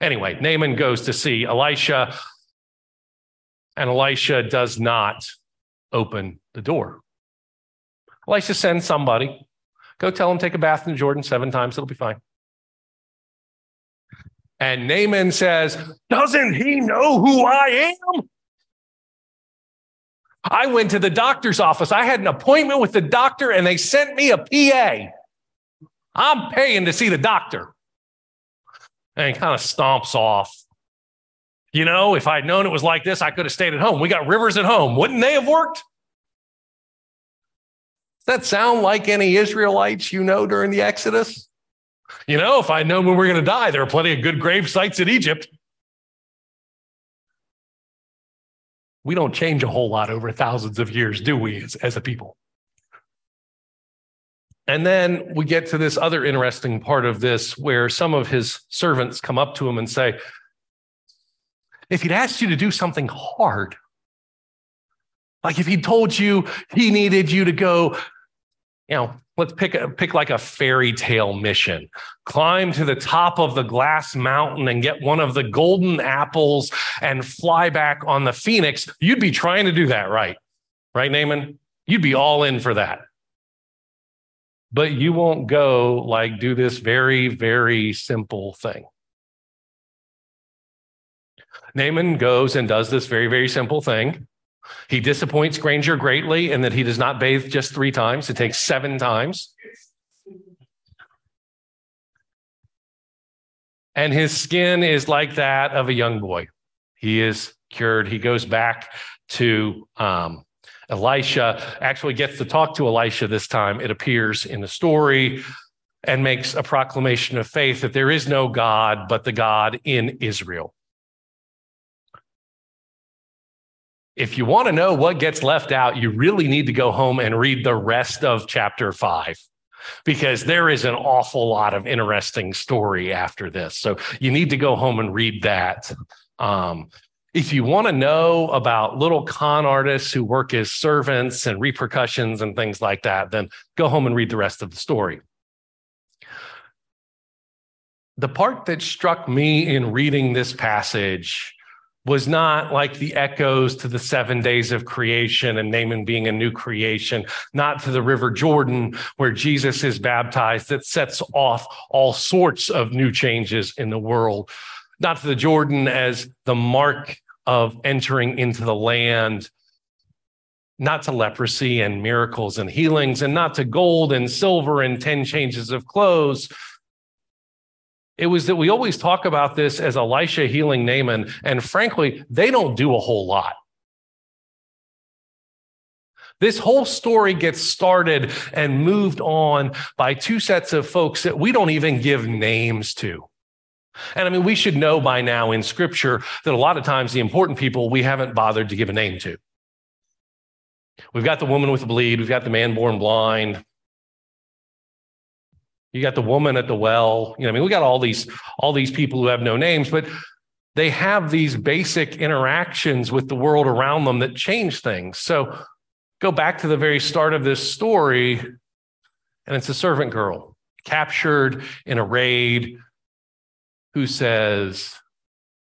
Anyway, 0.00 0.38
Naaman 0.40 0.76
goes 0.76 1.02
to 1.02 1.12
see 1.12 1.44
Elisha, 1.44 2.14
and 3.76 3.88
Elisha 3.88 4.42
does 4.42 4.78
not 4.78 5.26
open 5.92 6.38
the 6.54 6.62
door. 6.62 7.00
Elisha 8.28 8.54
sends 8.54 8.84
somebody. 8.84 9.46
Go 9.98 10.10
tell 10.10 10.30
him 10.30 10.38
take 10.38 10.54
a 10.54 10.58
bath 10.58 10.86
in 10.86 10.92
the 10.92 10.98
Jordan 10.98 11.22
seven 11.22 11.50
times, 11.50 11.78
it'll 11.78 11.86
be 11.86 11.94
fine. 11.94 12.16
And 14.60 14.88
Naaman 14.88 15.32
says, 15.32 15.78
Doesn't 16.10 16.54
he 16.54 16.80
know 16.80 17.20
who 17.20 17.44
I 17.44 17.92
am? 18.14 18.22
I 20.44 20.66
went 20.66 20.90
to 20.92 20.98
the 20.98 21.10
doctor's 21.10 21.58
office. 21.58 21.90
I 21.90 22.04
had 22.04 22.20
an 22.20 22.26
appointment 22.26 22.80
with 22.80 22.92
the 22.92 23.00
doctor, 23.00 23.50
and 23.50 23.66
they 23.66 23.76
sent 23.76 24.14
me 24.14 24.30
a 24.30 24.38
PA. 24.38 25.06
I'm 26.14 26.52
paying 26.52 26.84
to 26.84 26.92
see 26.92 27.08
the 27.08 27.18
doctor 27.18 27.74
and 29.16 29.36
kind 29.36 29.54
of 29.54 29.60
stomps 29.60 30.14
off. 30.14 30.54
You 31.72 31.84
know, 31.84 32.14
if 32.14 32.26
I'd 32.26 32.46
known 32.46 32.66
it 32.66 32.70
was 32.70 32.82
like 32.82 33.04
this, 33.04 33.22
I 33.22 33.30
could 33.30 33.44
have 33.44 33.52
stayed 33.52 33.74
at 33.74 33.80
home. 33.80 34.00
We 34.00 34.08
got 34.08 34.26
rivers 34.26 34.56
at 34.56 34.64
home. 34.64 34.96
Wouldn't 34.96 35.20
they 35.20 35.34
have 35.34 35.46
worked? 35.46 35.82
Does 38.26 38.36
that 38.36 38.44
sound 38.44 38.82
like 38.82 39.08
any 39.08 39.36
Israelites 39.36 40.12
you 40.12 40.24
know 40.24 40.46
during 40.46 40.70
the 40.70 40.82
Exodus? 40.82 41.48
You 42.26 42.38
know, 42.38 42.60
if 42.60 42.70
I'd 42.70 42.86
known 42.86 43.04
when 43.04 43.14
we 43.14 43.18
were 43.18 43.26
going 43.26 43.36
to 43.36 43.42
die, 43.42 43.70
there 43.70 43.82
are 43.82 43.86
plenty 43.86 44.12
of 44.12 44.22
good 44.22 44.40
grave 44.40 44.68
sites 44.68 45.00
in 45.00 45.08
Egypt. 45.08 45.48
We 49.04 49.14
don't 49.14 49.34
change 49.34 49.62
a 49.62 49.68
whole 49.68 49.88
lot 49.88 50.10
over 50.10 50.32
thousands 50.32 50.78
of 50.78 50.90
years, 50.90 51.20
do 51.20 51.36
we, 51.36 51.62
as, 51.62 51.76
as 51.76 51.96
a 51.96 52.00
people? 52.00 52.36
And 54.68 54.84
then 54.84 55.32
we 55.34 55.44
get 55.44 55.66
to 55.66 55.78
this 55.78 55.96
other 55.96 56.24
interesting 56.24 56.80
part 56.80 57.04
of 57.04 57.20
this 57.20 57.56
where 57.56 57.88
some 57.88 58.14
of 58.14 58.28
his 58.28 58.60
servants 58.68 59.20
come 59.20 59.38
up 59.38 59.54
to 59.56 59.68
him 59.68 59.78
and 59.78 59.88
say, 59.88 60.18
If 61.88 62.02
he'd 62.02 62.12
asked 62.12 62.42
you 62.42 62.48
to 62.48 62.56
do 62.56 62.70
something 62.70 63.08
hard, 63.08 63.76
like 65.44 65.60
if 65.60 65.66
he 65.66 65.80
told 65.80 66.18
you 66.18 66.46
he 66.74 66.90
needed 66.90 67.30
you 67.30 67.44
to 67.44 67.52
go, 67.52 67.96
you 68.88 68.96
know, 68.96 69.14
let's 69.36 69.52
pick 69.52 69.74
a, 69.74 69.88
pick 69.88 70.14
like 70.14 70.30
a 70.30 70.38
fairy 70.38 70.92
tale 70.92 71.32
mission. 71.32 71.88
Climb 72.24 72.72
to 72.72 72.84
the 72.84 72.96
top 72.96 73.38
of 73.38 73.54
the 73.54 73.62
glass 73.62 74.16
mountain 74.16 74.66
and 74.66 74.82
get 74.82 75.00
one 75.00 75.20
of 75.20 75.34
the 75.34 75.44
golden 75.44 76.00
apples 76.00 76.72
and 77.00 77.24
fly 77.24 77.70
back 77.70 78.02
on 78.06 78.24
the 78.24 78.32
phoenix. 78.32 78.88
You'd 79.00 79.20
be 79.20 79.30
trying 79.30 79.66
to 79.66 79.72
do 79.72 79.86
that, 79.86 80.10
right? 80.10 80.36
Right, 80.92 81.12
Naaman? 81.12 81.60
You'd 81.86 82.02
be 82.02 82.14
all 82.14 82.42
in 82.42 82.58
for 82.58 82.74
that 82.74 83.05
but 84.76 84.92
you 84.92 85.10
won't 85.10 85.46
go 85.46 86.02
like 86.06 86.38
do 86.38 86.54
this 86.54 86.76
very, 86.76 87.28
very 87.28 87.94
simple 87.94 88.52
thing. 88.52 88.84
Naaman 91.74 92.18
goes 92.18 92.56
and 92.56 92.68
does 92.68 92.90
this 92.90 93.06
very, 93.06 93.26
very 93.26 93.48
simple 93.48 93.80
thing. 93.80 94.26
He 94.90 95.00
disappoints 95.00 95.56
Granger 95.56 95.96
greatly 95.96 96.52
in 96.52 96.60
that 96.60 96.74
he 96.74 96.82
does 96.82 96.98
not 96.98 97.18
bathe 97.18 97.48
just 97.48 97.72
three 97.72 97.90
times, 97.90 98.28
it 98.28 98.36
takes 98.36 98.58
seven 98.58 98.98
times. 98.98 99.54
And 103.94 104.12
his 104.12 104.38
skin 104.38 104.82
is 104.82 105.08
like 105.08 105.36
that 105.36 105.72
of 105.72 105.88
a 105.88 105.94
young 105.94 106.20
boy. 106.20 106.48
He 106.96 107.22
is 107.22 107.54
cured. 107.70 108.08
He 108.08 108.18
goes 108.18 108.44
back 108.44 108.92
to 109.30 109.88
um, 109.96 110.44
Elisha 110.88 111.62
actually 111.80 112.14
gets 112.14 112.38
to 112.38 112.44
talk 112.44 112.76
to 112.76 112.86
Elisha 112.86 113.26
this 113.26 113.48
time, 113.48 113.80
it 113.80 113.90
appears 113.90 114.46
in 114.46 114.60
the 114.60 114.68
story, 114.68 115.44
and 116.04 116.22
makes 116.22 116.54
a 116.54 116.62
proclamation 116.62 117.38
of 117.38 117.46
faith 117.46 117.80
that 117.80 117.92
there 117.92 118.10
is 118.10 118.28
no 118.28 118.48
God 118.48 119.08
but 119.08 119.24
the 119.24 119.32
God 119.32 119.80
in 119.84 120.18
Israel. 120.20 120.72
If 124.14 124.38
you 124.38 124.46
want 124.46 124.66
to 124.66 124.72
know 124.72 124.94
what 124.94 125.18
gets 125.18 125.42
left 125.42 125.72
out, 125.72 125.96
you 125.96 126.10
really 126.10 126.48
need 126.48 126.66
to 126.66 126.72
go 126.72 126.90
home 126.90 127.20
and 127.20 127.38
read 127.38 127.66
the 127.66 127.74
rest 127.74 128.24
of 128.24 128.46
chapter 128.46 128.92
five 128.92 129.36
because 130.04 130.44
there 130.44 130.68
is 130.70 130.84
an 130.84 130.94
awful 130.94 131.48
lot 131.48 131.74
of 131.74 131.86
interesting 131.86 132.54
story 132.54 133.12
after 133.12 133.50
this. 133.50 133.76
So 133.76 133.98
you 134.18 134.30
need 134.30 134.50
to 134.50 134.56
go 134.56 134.74
home 134.74 135.00
and 135.00 135.12
read 135.12 135.42
that. 135.42 135.92
Um, 136.38 136.88
if 137.36 137.52
you 137.52 137.64
want 137.64 137.86
to 137.86 137.92
know 137.92 138.48
about 138.48 138.96
little 138.96 139.22
con 139.22 139.66
artists 139.66 140.10
who 140.10 140.24
work 140.24 140.54
as 140.54 140.72
servants 140.72 141.46
and 141.46 141.60
repercussions 141.60 142.40
and 142.40 142.56
things 142.56 142.80
like 142.80 143.02
that, 143.02 143.30
then 143.30 143.50
go 143.76 143.90
home 143.90 144.06
and 144.06 144.16
read 144.16 144.30
the 144.30 144.38
rest 144.38 144.62
of 144.62 144.70
the 144.70 144.76
story. 144.78 145.20
The 148.16 148.30
part 148.30 148.64
that 148.64 148.80
struck 148.80 149.28
me 149.28 149.66
in 149.76 149.92
reading 149.92 150.32
this 150.32 150.54
passage 150.54 151.54
was 152.06 152.26
not 152.26 152.72
like 152.72 152.94
the 152.94 153.12
echoes 153.14 153.76
to 153.76 153.88
the 153.88 153.98
seven 153.98 154.40
days 154.40 154.72
of 154.72 154.86
creation 154.86 155.58
and 155.58 155.70
Naaman 155.70 156.06
being 156.06 156.26
a 156.26 156.32
new 156.32 156.50
creation, 156.50 157.26
not 157.52 157.82
to 157.82 157.90
the 157.90 158.00
River 158.00 158.30
Jordan 158.30 158.96
where 159.18 159.32
Jesus 159.32 159.84
is 159.84 159.98
baptized 159.98 160.70
that 160.70 160.86
sets 160.86 161.20
off 161.34 161.66
all 161.90 162.14
sorts 162.14 162.70
of 162.70 162.92
new 162.92 163.12
changes 163.12 163.74
in 163.76 163.90
the 163.90 163.98
world, 163.98 164.48
not 165.00 165.18
to 165.18 165.26
the 165.26 165.34
Jordan 165.34 165.86
as 165.86 166.30
the 166.46 166.54
mark 166.54 167.18
of 167.46 167.78
entering 167.84 168.38
into 168.38 168.64
the 168.64 168.74
land, 168.74 169.50
not 170.78 171.02
to 171.02 171.12
leprosy 171.12 171.80
and 171.80 172.02
miracles 172.02 172.58
and 172.58 172.70
healings, 172.70 173.22
and 173.22 173.32
not 173.32 173.54
to 173.54 173.64
gold 173.64 174.12
and 174.12 174.30
silver 174.30 174.82
and 174.82 175.00
10 175.00 175.24
changes 175.24 175.70
of 175.70 175.86
clothes. 175.86 176.48
It 178.18 178.26
was 178.26 178.46
that 178.46 178.56
we 178.56 178.70
always 178.70 178.96
talk 178.96 179.24
about 179.24 179.56
this 179.56 179.78
as 179.78 179.96
Elisha 179.96 180.46
healing 180.46 180.86
Naaman, 180.86 181.32
and 181.44 181.62
frankly, 181.62 182.24
they 182.30 182.50
don't 182.50 182.76
do 182.76 182.94
a 182.94 182.98
whole 182.98 183.26
lot. 183.26 183.54
This 186.40 186.58
whole 186.58 186.84
story 186.84 187.32
gets 187.32 187.60
started 187.60 188.30
and 188.52 188.84
moved 188.84 189.20
on 189.20 189.72
by 189.96 190.12
two 190.14 190.38
sets 190.38 190.72
of 190.74 190.86
folks 190.86 191.22
that 191.22 191.38
we 191.38 191.50
don't 191.50 191.70
even 191.70 192.00
give 192.00 192.26
names 192.26 192.92
to. 192.94 193.24
And 194.14 194.26
I 194.26 194.30
mean, 194.30 194.44
we 194.44 194.54
should 194.54 194.76
know 194.76 195.00
by 195.00 195.20
now 195.20 195.52
in 195.52 195.62
scripture 195.62 196.22
that 196.44 196.54
a 196.54 196.56
lot 196.56 196.76
of 196.76 196.84
times 196.84 197.12
the 197.12 197.20
important 197.20 197.58
people 197.58 197.90
we 197.90 198.02
haven't 198.02 198.34
bothered 198.34 198.68
to 198.70 198.76
give 198.76 198.88
a 198.88 198.92
name 198.92 199.18
to. 199.20 199.36
We've 201.12 201.24
got 201.24 201.40
the 201.40 201.46
woman 201.46 201.70
with 201.70 201.80
the 201.80 201.86
bleed, 201.86 202.18
we've 202.18 202.28
got 202.28 202.44
the 202.44 202.50
man 202.50 202.74
born 202.74 202.98
blind. 202.98 203.64
You 205.92 206.02
got 206.02 206.14
the 206.14 206.22
woman 206.22 206.58
at 206.58 206.66
the 206.66 206.74
well. 206.74 207.34
You 207.38 207.44
know, 207.44 207.50
I 207.50 207.52
mean, 207.52 207.62
we 207.62 207.70
got 207.70 207.82
all 207.82 207.98
these 207.98 208.28
all 208.58 208.74
these 208.74 208.90
people 208.90 209.20
who 209.20 209.28
have 209.28 209.40
no 209.40 209.56
names, 209.56 209.90
but 209.90 210.06
they 210.74 210.90
have 210.90 211.30
these 211.30 211.56
basic 211.56 212.16
interactions 212.16 213.10
with 213.10 213.28
the 213.28 213.34
world 213.34 213.66
around 213.66 214.04
them 214.04 214.18
that 214.18 214.36
change 214.36 214.80
things. 214.80 215.16
So 215.16 215.58
go 216.20 216.30
back 216.30 216.58
to 216.58 216.68
the 216.68 216.76
very 216.76 217.00
start 217.00 217.32
of 217.32 217.44
this 217.44 217.72
story, 217.72 218.38
and 218.38 219.56
it's 219.56 219.70
a 219.70 219.74
servant 219.74 220.12
girl 220.12 220.54
captured 220.84 221.62
in 221.84 221.98
a 221.98 222.04
raid 222.04 222.78
who 223.96 224.06
says, 224.06 224.94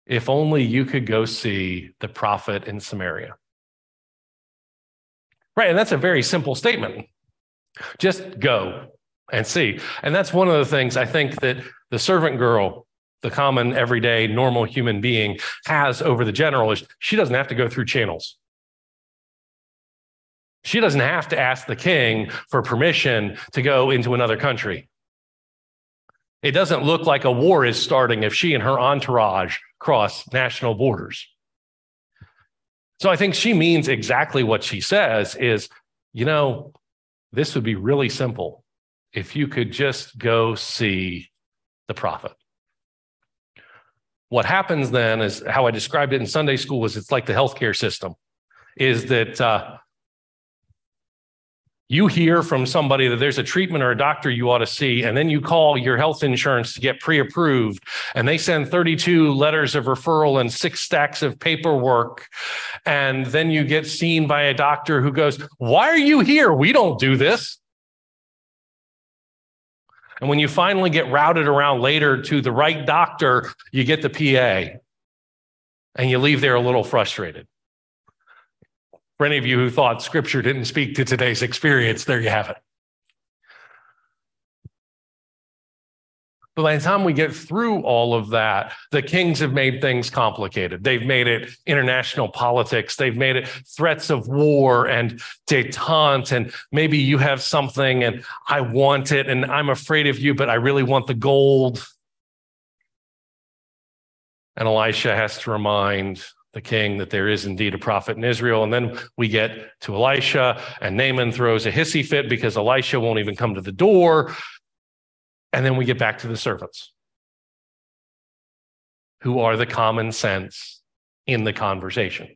If 0.05 0.29
only 0.29 0.65
you 0.65 0.85
could 0.85 1.07
go 1.07 1.25
see 1.27 1.91
the 2.01 2.09
prophet 2.09 2.65
in 2.65 2.81
Samaria. 2.81 3.37
Right. 5.57 5.69
And 5.71 5.79
that's 5.79 5.93
a 5.93 5.97
very 5.97 6.25
simple 6.25 6.57
statement. 6.57 7.07
Just 7.99 8.41
go 8.41 8.89
and 9.33 9.47
see. 9.47 9.79
And 10.03 10.13
that's 10.13 10.33
one 10.33 10.49
of 10.49 10.59
the 10.59 10.65
things 10.65 10.97
I 10.97 11.05
think 11.05 11.41
that 11.41 11.59
the 11.93 12.01
servant 12.01 12.39
girl, 12.39 12.89
the 13.23 13.31
common, 13.31 13.75
everyday, 13.75 14.27
normal 14.27 14.65
human 14.65 15.01
being, 15.01 15.39
has 15.67 16.03
over 16.03 16.25
the 16.25 16.33
general 16.33 16.73
is 16.73 16.83
she 16.99 17.15
doesn't 17.15 17.37
have 17.37 17.47
to 17.47 17.55
go 17.55 17.69
through 17.69 17.85
channels. 17.85 18.39
She 20.65 20.81
doesn't 20.81 20.99
have 20.99 21.29
to 21.29 21.39
ask 21.39 21.69
the 21.69 21.77
king 21.77 22.31
for 22.51 22.61
permission 22.61 23.39
to 23.53 23.63
go 23.63 23.91
into 23.91 24.15
another 24.15 24.37
country. 24.37 24.89
It 26.43 26.53
doesn't 26.53 26.85
look 26.85 27.03
like 27.03 27.25
a 27.25 27.33
war 27.33 27.65
is 27.65 27.81
starting 27.81 28.23
if 28.23 28.35
she 28.35 28.55
and 28.55 28.63
her 28.63 28.79
entourage 28.79 29.59
cross 29.79 30.31
national 30.33 30.75
borders. 30.75 31.27
So 33.01 33.11
I 33.11 33.17
think 33.17 33.35
she 33.35 33.53
means 33.53 33.89
exactly 33.89 34.43
what 34.43 34.63
she 34.63 34.81
says 34.81 35.35
is, 35.35 35.69
you 36.13 36.25
know, 36.25 36.73
this 37.33 37.55
would 37.55 37.65
be 37.65 37.75
really 37.75 38.09
simple 38.09 38.65
if 39.13 39.37
you 39.37 39.49
could 39.49 39.73
just 39.73 40.17
go 40.19 40.55
see 40.55 41.31
the 41.89 41.95
prophet. 41.95 42.33
What 44.29 44.45
happens 44.45 44.91
then 44.91 45.21
is 45.21 45.43
how 45.47 45.67
I 45.67 45.71
described 45.71 46.13
it 46.13 46.21
in 46.21 46.27
Sunday 46.27 46.57
school 46.57 46.81
was 46.81 46.97
it's 46.97 47.13
like 47.13 47.27
the 47.27 47.33
healthcare 47.33 47.77
system 47.77 48.15
is 48.77 49.07
that 49.07 49.41
uh, 49.41 49.79
you 51.89 52.09
hear 52.09 52.43
from 52.43 52.67
somebody 52.67 53.07
that 53.07 53.17
there's 53.17 53.39
a 53.39 53.45
treatment 53.45 53.85
or 53.85 53.93
a 53.93 53.97
doctor 53.97 54.29
you 54.29 54.51
ought 54.51 54.59
to 54.59 54.67
see, 54.67 55.05
and 55.05 55.17
then 55.17 55.29
you 55.29 55.41
call 55.41 55.79
your 55.79 55.97
health 55.97 56.25
insurance 56.25 56.75
to 56.75 56.81
get 56.81 56.99
pre 56.99 57.21
approved, 57.21 57.85
and 58.15 58.27
they 58.27 58.39
send 58.39 58.69
32 58.69 59.33
letters 59.33 59.75
of 59.77 59.85
referral 59.85 60.41
and 60.41 60.53
six 60.53 60.81
stacks 60.81 61.23
of 61.23 61.39
paperwork. 61.39 62.27
And 62.85 63.27
then 63.27 63.51
you 63.51 63.65
get 63.65 63.87
seen 63.87 64.27
by 64.27 64.43
a 64.43 64.55
doctor 64.55 65.01
who 65.01 65.13
goes, 65.13 65.39
Why 65.59 65.89
are 65.89 65.97
you 65.97 66.21
here? 66.21 66.53
We 66.53 66.73
don't 66.73 66.99
do 66.99 67.17
this. 67.17 67.59
And 70.21 70.31
when 70.31 70.39
you 70.39 70.49
finally 70.49 70.91
get 70.91 71.11
routed 71.11 71.47
around 71.47 71.83
later 71.83 72.23
to 72.23 72.41
the 72.41 72.51
right 72.51 72.87
doctor, 72.87 73.53
you 73.71 73.85
get 73.85 74.03
the 74.03 74.11
PA 74.11 74.79
and 75.95 76.11
you 76.11 76.19
leave 76.19 76.41
there 76.41 76.55
a 76.55 76.61
little 76.61 76.85
frustrated. 76.85 77.47
For 79.19 79.27
any 79.27 79.39
of 79.39 79.47
you 79.47 79.59
who 79.59 79.71
thought 79.71 80.03
scripture 80.03 80.43
didn't 80.43 80.67
speak 80.67 80.95
to 80.97 81.05
today's 81.05 81.43
experience, 81.43 82.05
there 82.05 82.21
you 82.21 82.29
have 82.29 82.51
it. 82.51 82.57
But 86.57 86.63
by 86.63 86.77
the 86.77 86.83
time 86.83 87.05
we 87.05 87.13
get 87.13 87.37
through 87.37 87.83
all 87.83 88.15
of 88.15 88.31
that, 88.31 88.73
the 88.91 89.03
kings 89.03 89.41
have 89.41 89.53
made 89.53 89.83
things 89.83 90.09
complicated. 90.09 90.83
They've 90.83 91.05
made 91.05 91.29
it 91.29 91.51
international 91.67 92.29
politics. 92.29 92.97
They've 92.97 93.17
made 93.17 93.37
it 93.37 93.47
threats 93.77 94.09
of 94.09 94.27
war 94.27 94.87
and 94.87 95.21
detente. 95.47 96.33
And 96.33 96.51
maybe 96.73 96.97
you 96.97 97.19
have 97.19 97.43
something 97.43 98.05
and 98.05 98.25
I 98.49 98.63
want 98.63 99.13
it 99.13 99.29
and 99.29 99.45
I'm 99.45 99.69
afraid 99.69 100.07
of 100.07 100.19
you, 100.19 100.35
but 100.35 100.49
I 100.49 100.55
really 100.55 100.83
want 100.83 101.07
the 101.07 101.15
gold. 101.15 101.87
And 104.57 104.67
Elisha 104.67 105.15
has 105.15 105.39
to 105.41 105.51
remind 105.51 106.25
the 106.57 106.63
king 106.63 106.97
that 106.97 107.11
there 107.11 107.29
is 107.29 107.45
indeed 107.45 107.75
a 107.75 107.79
prophet 107.79 108.17
in 108.17 108.25
Israel. 108.25 108.65
And 108.65 108.73
then 108.73 108.99
we 109.19 109.29
get 109.29 109.51
to 109.83 109.95
Elisha, 109.95 110.59
and 110.81 110.97
Naaman 110.97 111.31
throws 111.31 111.67
a 111.67 111.71
hissy 111.71 112.03
fit 112.03 112.31
because 112.31 112.57
Elisha 112.57 112.99
won't 112.99 113.19
even 113.19 113.37
come 113.37 113.57
to 113.57 113.61
the 113.61 113.73
door. 113.73 114.35
And 115.53 115.67
then 115.67 115.77
we 115.77 115.85
get 115.85 115.99
back 115.99 116.17
to 116.21 116.29
the 116.29 116.37
servants, 116.37 116.95
who 119.21 119.41
are 119.41 119.59
the 119.59 119.67
common 119.67 120.13
sense 120.13 120.81
in 121.27 121.45
the 121.45 121.53
conversation. 121.53 122.35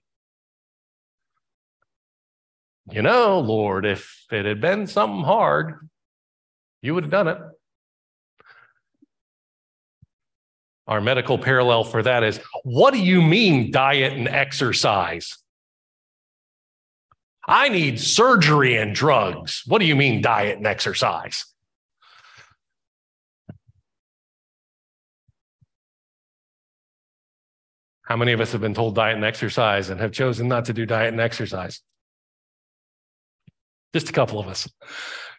You 2.91 3.01
know, 3.01 3.41
Lord, 3.41 3.87
if 3.87 4.27
it 4.31 4.45
had 4.45 4.61
been 4.61 4.87
something 4.87 5.25
hard, 5.25 5.89
You 6.83 6.95
would 6.95 7.05
have 7.05 7.11
done 7.11 7.29
it. 7.29 7.39
Our 10.91 11.01
medical 11.01 11.39
parallel 11.39 11.85
for 11.85 12.03
that 12.03 12.25
is 12.25 12.41
what 12.65 12.93
do 12.93 12.99
you 13.01 13.23
mean 13.23 13.71
diet 13.71 14.13
and 14.13 14.27
exercise? 14.27 15.39
I 17.47 17.69
need 17.69 18.01
surgery 18.01 18.77
and 18.77 18.93
drugs. 18.93 19.63
What 19.67 19.79
do 19.79 19.87
you 19.87 19.95
mean 19.95 20.21
diet 20.21 20.59
and 20.59 20.67
exercise? 20.67 21.47
How 28.03 28.17
many 28.17 28.33
of 28.33 28.41
us 28.41 28.51
have 28.51 28.61
been 28.61 28.75
told 28.75 28.97
diet 28.97 29.15
and 29.15 29.25
exercise 29.25 29.91
and 29.91 30.01
have 30.01 30.11
chosen 30.11 30.49
not 30.49 30.65
to 30.65 30.73
do 30.73 30.87
diet 30.87 31.13
and 31.13 31.21
exercise? 31.21 31.81
Just 33.95 34.09
a 34.09 34.13
couple 34.13 34.41
of 34.41 34.49
us. 34.49 34.69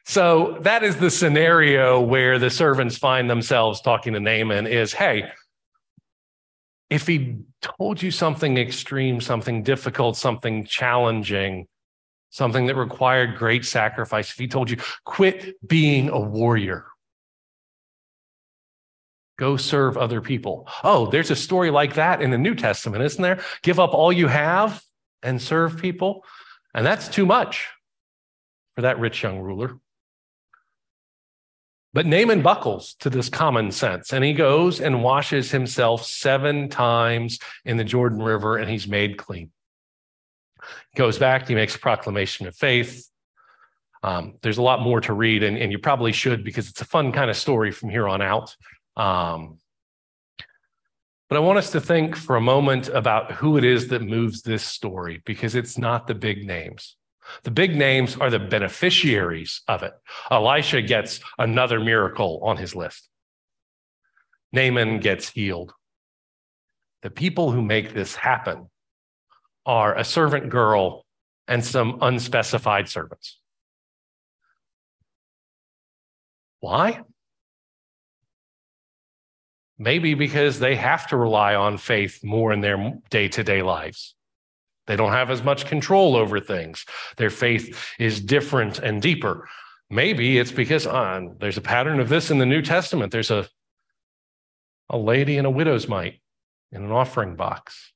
So 0.05 0.57
that 0.61 0.81
is 0.81 0.95
the 0.95 1.11
scenario 1.11 1.99
where 1.99 2.39
the 2.39 2.49
servants 2.49 2.97
find 2.97 3.29
themselves 3.29 3.81
talking 3.81 4.13
to 4.13 4.21
Naaman 4.21 4.65
is, 4.65 4.93
hey, 4.93 5.29
if 6.91 7.07
he 7.07 7.37
told 7.61 8.01
you 8.01 8.11
something 8.11 8.57
extreme, 8.57 9.21
something 9.21 9.63
difficult, 9.63 10.17
something 10.17 10.65
challenging, 10.65 11.67
something 12.29 12.67
that 12.67 12.75
required 12.75 13.37
great 13.37 13.65
sacrifice, 13.65 14.29
if 14.29 14.37
he 14.37 14.47
told 14.47 14.69
you, 14.69 14.77
quit 15.05 15.55
being 15.67 16.09
a 16.09 16.19
warrior, 16.19 16.85
Go 19.41 19.57
serve 19.57 19.97
other 19.97 20.21
people. 20.21 20.67
Oh, 20.83 21.07
there's 21.07 21.31
a 21.31 21.35
story 21.35 21.71
like 21.71 21.95
that 21.95 22.21
in 22.21 22.29
the 22.29 22.37
New 22.37 22.53
Testament, 22.53 23.03
isn't 23.03 23.23
there? 23.23 23.39
Give 23.63 23.79
up 23.79 23.91
all 23.91 24.13
you 24.13 24.27
have 24.27 24.83
and 25.23 25.41
serve 25.41 25.77
people. 25.77 26.23
And 26.75 26.85
that's 26.85 27.07
too 27.07 27.25
much 27.25 27.67
for 28.75 28.83
that 28.83 28.99
rich 28.99 29.23
young 29.23 29.39
ruler. 29.39 29.79
But 31.93 32.05
Naaman 32.05 32.41
buckles 32.41 32.95
to 33.01 33.09
this 33.09 33.27
common 33.27 33.71
sense 33.71 34.13
and 34.13 34.23
he 34.23 34.33
goes 34.33 34.79
and 34.79 35.03
washes 35.03 35.51
himself 35.51 36.05
seven 36.05 36.69
times 36.69 37.37
in 37.65 37.77
the 37.77 37.83
Jordan 37.83 38.21
River 38.21 38.57
and 38.57 38.69
he's 38.69 38.87
made 38.87 39.17
clean. 39.17 39.51
He 40.91 40.97
goes 40.97 41.17
back, 41.17 41.47
he 41.47 41.55
makes 41.55 41.75
a 41.75 41.79
proclamation 41.79 42.47
of 42.47 42.55
faith. 42.55 43.09
Um, 44.03 44.35
there's 44.41 44.57
a 44.57 44.63
lot 44.63 44.81
more 44.81 44.99
to 45.01 45.13
read, 45.13 45.43
and, 45.43 45.57
and 45.57 45.71
you 45.71 45.77
probably 45.77 46.11
should 46.11 46.43
because 46.43 46.69
it's 46.69 46.81
a 46.81 46.85
fun 46.85 47.11
kind 47.11 47.29
of 47.29 47.37
story 47.37 47.71
from 47.71 47.89
here 47.89 48.07
on 48.07 48.21
out. 48.21 48.55
Um, 48.95 49.59
but 51.29 51.37
I 51.37 51.39
want 51.39 51.59
us 51.59 51.71
to 51.71 51.81
think 51.81 52.15
for 52.15 52.35
a 52.35 52.41
moment 52.41 52.89
about 52.89 53.31
who 53.31 53.57
it 53.57 53.63
is 53.63 53.87
that 53.89 54.01
moves 54.01 54.41
this 54.41 54.63
story 54.63 55.21
because 55.25 55.55
it's 55.55 55.77
not 55.77 56.07
the 56.07 56.15
big 56.15 56.45
names. 56.45 56.97
The 57.43 57.51
big 57.51 57.75
names 57.75 58.17
are 58.17 58.29
the 58.29 58.39
beneficiaries 58.39 59.61
of 59.67 59.83
it. 59.83 59.93
Elisha 60.29 60.81
gets 60.81 61.19
another 61.37 61.79
miracle 61.79 62.39
on 62.43 62.57
his 62.57 62.75
list. 62.75 63.09
Naaman 64.51 64.99
gets 64.99 65.29
healed. 65.29 65.73
The 67.01 67.09
people 67.09 67.51
who 67.51 67.61
make 67.61 67.93
this 67.93 68.15
happen 68.15 68.69
are 69.65 69.97
a 69.97 70.03
servant 70.03 70.49
girl 70.49 71.05
and 71.47 71.63
some 71.63 71.97
unspecified 72.01 72.89
servants. 72.89 73.39
Why? 76.59 77.01
Maybe 79.77 80.13
because 80.13 80.59
they 80.59 80.75
have 80.75 81.07
to 81.07 81.17
rely 81.17 81.55
on 81.55 81.77
faith 81.77 82.23
more 82.23 82.53
in 82.53 82.61
their 82.61 82.93
day 83.09 83.27
to 83.29 83.43
day 83.43 83.63
lives. 83.63 84.15
They 84.87 84.95
don't 84.95 85.11
have 85.11 85.29
as 85.29 85.43
much 85.43 85.65
control 85.65 86.15
over 86.15 86.39
things. 86.39 86.85
Their 87.17 87.29
faith 87.29 87.77
is 87.99 88.19
different 88.19 88.79
and 88.79 89.01
deeper. 89.01 89.47
Maybe 89.89 90.37
it's 90.37 90.51
because 90.51 90.87
uh, 90.87 91.21
there's 91.39 91.57
a 91.57 91.61
pattern 91.61 91.99
of 91.99 92.09
this 92.09 92.31
in 92.31 92.37
the 92.37 92.45
New 92.45 92.61
Testament. 92.61 93.11
There's 93.11 93.31
a, 93.31 93.47
a 94.89 94.97
lady 94.97 95.37
in 95.37 95.45
a 95.45 95.51
widow's 95.51 95.87
mite 95.87 96.21
in 96.71 96.83
an 96.83 96.91
offering 96.91 97.35
box. 97.35 97.91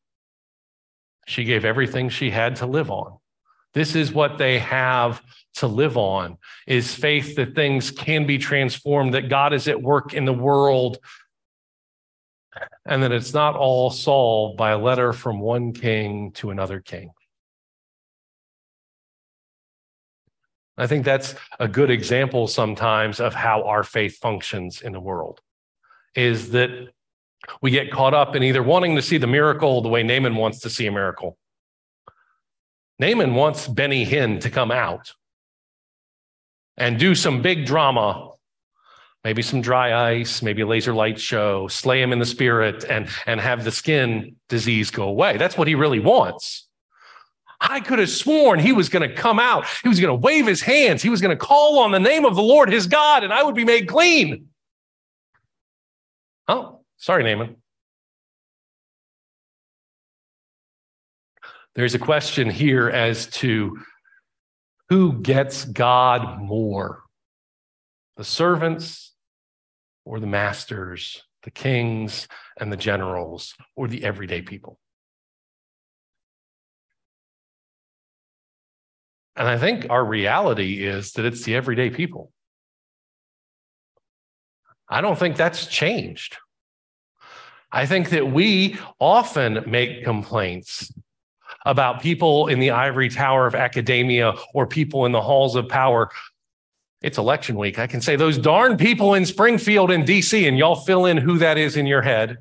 She 1.25 1.43
gave 1.43 1.65
everything 1.65 2.09
she 2.09 2.29
had 2.29 2.57
to 2.57 2.65
live 2.65 2.91
on. 2.91 3.17
This 3.73 3.95
is 3.95 4.13
what 4.13 4.37
they 4.37 4.59
have 4.59 5.21
to 5.55 5.67
live 5.67 5.97
on 5.97 6.37
is 6.67 6.93
faith 6.93 7.35
that 7.35 7.55
things 7.55 7.91
can 7.91 8.25
be 8.25 8.37
transformed, 8.37 9.13
that 9.13 9.29
God 9.29 9.53
is 9.53 9.67
at 9.67 9.81
work 9.81 10.13
in 10.13 10.25
the 10.25 10.33
world 10.33 10.97
and 12.85 13.03
that 13.03 13.11
it's 13.11 13.33
not 13.33 13.55
all 13.55 13.89
solved 13.89 14.57
by 14.57 14.71
a 14.71 14.77
letter 14.77 15.13
from 15.13 15.39
one 15.39 15.73
king 15.73 16.31
to 16.33 16.51
another 16.51 16.79
king. 16.79 17.11
I 20.77 20.87
think 20.87 21.05
that's 21.05 21.35
a 21.59 21.67
good 21.67 21.89
example 21.89 22.47
sometimes 22.47 23.19
of 23.19 23.33
how 23.33 23.63
our 23.63 23.83
faith 23.83 24.17
functions 24.17 24.81
in 24.81 24.91
the 24.91 24.99
world 24.99 25.39
is 26.15 26.51
that 26.51 26.89
we 27.61 27.71
get 27.71 27.91
caught 27.91 28.13
up 28.13 28.35
in 28.35 28.43
either 28.43 28.63
wanting 28.63 28.95
to 28.95 29.01
see 29.01 29.17
the 29.17 29.27
miracle 29.27 29.81
the 29.81 29.89
way 29.89 30.03
Naaman 30.03 30.35
wants 30.35 30.59
to 30.61 30.69
see 30.69 30.87
a 30.87 30.91
miracle. 30.91 31.37
Naaman 32.99 33.35
wants 33.35 33.67
Benny 33.67 34.05
Hinn 34.05 34.41
to 34.41 34.49
come 34.49 34.71
out 34.71 35.13
and 36.77 36.99
do 36.99 37.15
some 37.15 37.41
big 37.41 37.65
drama 37.65 38.31
maybe 39.25 39.41
some 39.41 39.59
dry 39.59 40.11
ice, 40.11 40.43
maybe 40.43 40.61
a 40.61 40.67
laser 40.67 40.93
light 40.93 41.19
show, 41.19 41.67
slay 41.67 41.99
him 41.99 42.13
in 42.13 42.19
the 42.19 42.25
spirit, 42.25 42.83
and, 42.83 43.09
and 43.25 43.41
have 43.41 43.63
the 43.63 43.71
skin 43.71 44.35
disease 44.49 44.91
go 44.91 45.05
away. 45.05 45.35
That's 45.35 45.57
what 45.57 45.67
he 45.67 45.73
really 45.73 45.99
wants. 45.99 46.67
I 47.59 47.79
could 47.79 47.97
have 47.97 48.09
sworn 48.09 48.59
he 48.59 48.71
was 48.71 48.87
going 48.87 49.09
to 49.09 49.15
come 49.15 49.39
out. 49.39 49.65
He 49.81 49.89
was 49.89 49.99
going 49.99 50.11
to 50.11 50.21
wave 50.21 50.45
his 50.45 50.61
hands. 50.61 51.01
He 51.01 51.09
was 51.09 51.21
going 51.21 51.35
to 51.35 51.43
call 51.43 51.79
on 51.79 51.91
the 51.91 51.99
name 51.99 52.23
of 52.23 52.35
the 52.35 52.43
Lord 52.43 52.71
his 52.71 52.85
God, 52.85 53.23
and 53.23 53.33
I 53.33 53.41
would 53.41 53.55
be 53.55 53.65
made 53.65 53.87
clean. 53.87 54.49
Oh, 56.47 56.81
sorry, 56.97 57.23
Naaman. 57.23 57.55
There's 61.73 61.95
a 61.95 61.99
question 61.99 62.47
here 62.47 62.89
as 62.89 63.25
to 63.27 63.79
who 64.89 65.19
gets 65.19 65.65
God 65.65 66.39
more 66.39 67.01
the 68.17 68.23
servants 68.23 69.14
or 70.05 70.19
the 70.19 70.27
masters, 70.27 71.23
the 71.43 71.51
kings 71.51 72.27
and 72.59 72.71
the 72.71 72.77
generals, 72.77 73.55
or 73.75 73.87
the 73.87 74.03
everyday 74.03 74.41
people. 74.41 74.79
And 79.35 79.47
I 79.47 79.57
think 79.57 79.87
our 79.89 80.05
reality 80.05 80.85
is 80.85 81.11
that 81.13 81.25
it's 81.25 81.43
the 81.43 81.55
everyday 81.55 81.89
people. 81.89 82.31
I 84.87 85.01
don't 85.01 85.17
think 85.17 85.35
that's 85.35 85.67
changed. 85.67 86.37
I 87.71 87.85
think 87.85 88.11
that 88.11 88.31
we 88.31 88.77
often 88.99 89.63
make 89.69 90.05
complaints 90.05 90.93
about 91.65 92.01
people 92.01 92.47
in 92.47 92.59
the 92.59 92.71
ivory 92.71 93.09
tower 93.09 93.47
of 93.47 93.55
academia 93.55 94.33
or 94.53 94.67
people 94.67 95.05
in 95.05 95.11
the 95.11 95.21
halls 95.21 95.55
of 95.55 95.67
power 95.67 96.09
it's 97.01 97.17
election 97.17 97.55
week. 97.57 97.77
I 97.77 97.87
can 97.87 98.01
say 98.01 98.15
those 98.15 98.37
darn 98.37 98.77
people 98.77 99.13
in 99.13 99.25
Springfield 99.25 99.91
and 99.91 100.05
DC, 100.05 100.47
and 100.47 100.57
y'all 100.57 100.75
fill 100.75 101.05
in 101.05 101.17
who 101.17 101.37
that 101.37 101.57
is 101.57 101.77
in 101.77 101.85
your 101.85 102.01
head. 102.01 102.37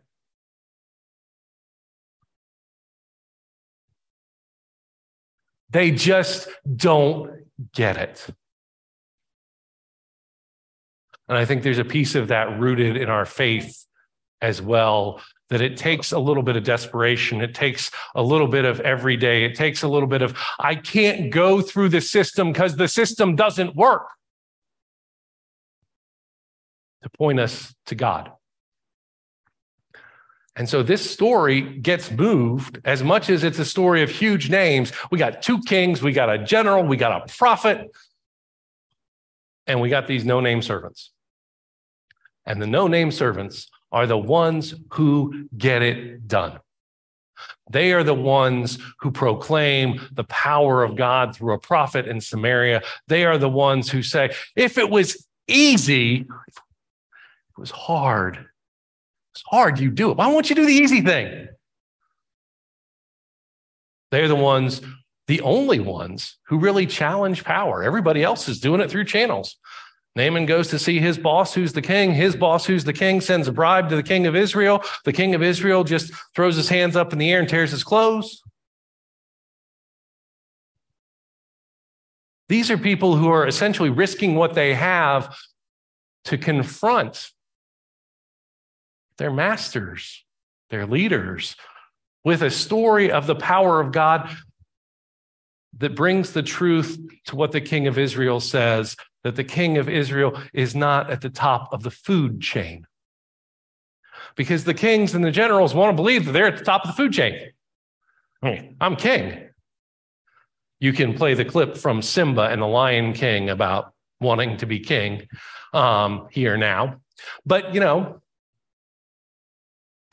They 5.70 5.90
just 5.90 6.48
don't 6.76 7.30
get 7.74 7.96
it. 7.96 8.26
And 11.28 11.36
I 11.36 11.44
think 11.44 11.62
there's 11.62 11.78
a 11.78 11.84
piece 11.84 12.14
of 12.14 12.28
that 12.28 12.60
rooted 12.60 12.96
in 12.96 13.08
our 13.08 13.24
faith 13.24 13.84
as 14.40 14.62
well 14.62 15.20
that 15.50 15.60
it 15.60 15.76
takes 15.76 16.12
a 16.12 16.18
little 16.18 16.42
bit 16.42 16.56
of 16.56 16.64
desperation. 16.64 17.40
It 17.40 17.54
takes 17.54 17.90
a 18.14 18.22
little 18.22 18.46
bit 18.46 18.64
of 18.64 18.80
every 18.80 19.16
day. 19.16 19.44
It 19.44 19.54
takes 19.54 19.82
a 19.82 19.88
little 19.88 20.08
bit 20.08 20.22
of, 20.22 20.36
I 20.58 20.74
can't 20.74 21.30
go 21.30 21.60
through 21.60 21.88
the 21.90 22.00
system 22.00 22.52
because 22.52 22.76
the 22.76 22.88
system 22.88 23.36
doesn't 23.36 23.74
work 23.74 24.06
to 27.04 27.10
point 27.10 27.38
us 27.38 27.74
to 27.86 27.94
God. 27.94 28.32
And 30.56 30.68
so 30.68 30.82
this 30.82 31.08
story 31.08 31.60
gets 31.60 32.10
moved 32.10 32.80
as 32.84 33.02
much 33.02 33.28
as 33.28 33.44
it's 33.44 33.58
a 33.58 33.64
story 33.64 34.02
of 34.02 34.10
huge 34.10 34.50
names. 34.50 34.92
We 35.10 35.18
got 35.18 35.42
two 35.42 35.60
kings, 35.62 36.02
we 36.02 36.12
got 36.12 36.30
a 36.30 36.38
general, 36.38 36.84
we 36.84 36.96
got 36.96 37.22
a 37.22 37.32
prophet, 37.34 37.90
and 39.66 39.80
we 39.80 39.88
got 39.88 40.06
these 40.06 40.24
no 40.24 40.40
name 40.40 40.62
servants. 40.62 41.10
And 42.46 42.60
the 42.60 42.66
no 42.66 42.86
name 42.86 43.10
servants 43.10 43.68
are 43.90 44.06
the 44.06 44.18
ones 44.18 44.74
who 44.92 45.48
get 45.56 45.82
it 45.82 46.26
done. 46.28 46.58
They 47.70 47.92
are 47.92 48.04
the 48.04 48.14
ones 48.14 48.78
who 49.00 49.10
proclaim 49.10 50.00
the 50.12 50.24
power 50.24 50.82
of 50.82 50.96
God 50.96 51.34
through 51.34 51.54
a 51.54 51.58
prophet 51.58 52.06
in 52.06 52.20
Samaria. 52.20 52.82
They 53.08 53.24
are 53.24 53.38
the 53.38 53.48
ones 53.48 53.90
who 53.90 54.02
say, 54.02 54.34
if 54.54 54.78
it 54.78 54.88
was 54.88 55.26
easy, 55.48 56.26
it 57.56 57.60
was 57.60 57.70
hard. 57.70 58.46
It's 59.34 59.44
hard. 59.46 59.78
You 59.78 59.90
do 59.90 60.10
it. 60.10 60.16
Why 60.16 60.28
won't 60.28 60.50
you 60.50 60.56
do 60.56 60.66
the 60.66 60.72
easy 60.72 61.00
thing? 61.00 61.48
They're 64.10 64.28
the 64.28 64.36
ones, 64.36 64.80
the 65.26 65.40
only 65.40 65.80
ones 65.80 66.38
who 66.46 66.58
really 66.58 66.86
challenge 66.86 67.42
power. 67.44 67.82
Everybody 67.82 68.22
else 68.22 68.48
is 68.48 68.60
doing 68.60 68.80
it 68.80 68.90
through 68.90 69.04
channels. 69.06 69.56
Naaman 70.16 70.46
goes 70.46 70.68
to 70.68 70.78
see 70.78 71.00
his 71.00 71.18
boss, 71.18 71.52
who's 71.52 71.72
the 71.72 71.82
king. 71.82 72.14
His 72.14 72.36
boss, 72.36 72.64
who's 72.64 72.84
the 72.84 72.92
king, 72.92 73.20
sends 73.20 73.48
a 73.48 73.52
bribe 73.52 73.88
to 73.88 73.96
the 73.96 74.02
king 74.02 74.26
of 74.26 74.36
Israel. 74.36 74.82
The 75.04 75.12
king 75.12 75.34
of 75.34 75.42
Israel 75.42 75.82
just 75.82 76.12
throws 76.36 76.54
his 76.54 76.68
hands 76.68 76.94
up 76.94 77.12
in 77.12 77.18
the 77.18 77.32
air 77.32 77.40
and 77.40 77.48
tears 77.48 77.72
his 77.72 77.82
clothes. 77.82 78.40
These 82.48 82.70
are 82.70 82.78
people 82.78 83.16
who 83.16 83.28
are 83.30 83.48
essentially 83.48 83.90
risking 83.90 84.36
what 84.36 84.54
they 84.54 84.74
have 84.74 85.36
to 86.26 86.38
confront 86.38 87.30
their 89.18 89.32
masters, 89.32 90.24
their 90.70 90.86
leaders, 90.86 91.56
with 92.24 92.42
a 92.42 92.50
story 92.50 93.10
of 93.10 93.26
the 93.26 93.34
power 93.34 93.80
of 93.80 93.92
God 93.92 94.34
that 95.78 95.94
brings 95.94 96.32
the 96.32 96.42
truth 96.42 96.98
to 97.26 97.36
what 97.36 97.52
the 97.52 97.60
king 97.60 97.86
of 97.86 97.98
Israel 97.98 98.40
says 98.40 98.96
that 99.24 99.36
the 99.36 99.44
king 99.44 99.78
of 99.78 99.88
Israel 99.88 100.40
is 100.52 100.74
not 100.74 101.10
at 101.10 101.20
the 101.20 101.30
top 101.30 101.72
of 101.72 101.82
the 101.82 101.90
food 101.90 102.40
chain. 102.40 102.86
Because 104.36 104.64
the 104.64 104.74
kings 104.74 105.14
and 105.14 105.24
the 105.24 105.30
generals 105.30 105.74
want 105.74 105.90
to 105.90 105.96
believe 105.96 106.26
that 106.26 106.32
they're 106.32 106.46
at 106.46 106.58
the 106.58 106.64
top 106.64 106.82
of 106.84 106.88
the 106.88 106.96
food 106.96 107.12
chain. 107.12 107.52
I 108.42 108.50
mean, 108.50 108.76
I'm 108.80 108.96
king. 108.96 109.48
You 110.80 110.92
can 110.92 111.14
play 111.14 111.34
the 111.34 111.44
clip 111.44 111.76
from 111.76 112.02
Simba 112.02 112.42
and 112.42 112.60
the 112.60 112.66
Lion 112.66 113.12
King 113.12 113.48
about 113.48 113.94
wanting 114.20 114.58
to 114.58 114.66
be 114.66 114.80
king 114.80 115.26
um, 115.72 116.28
here 116.30 116.56
now. 116.56 117.00
But, 117.46 117.74
you 117.74 117.80
know, 117.80 118.20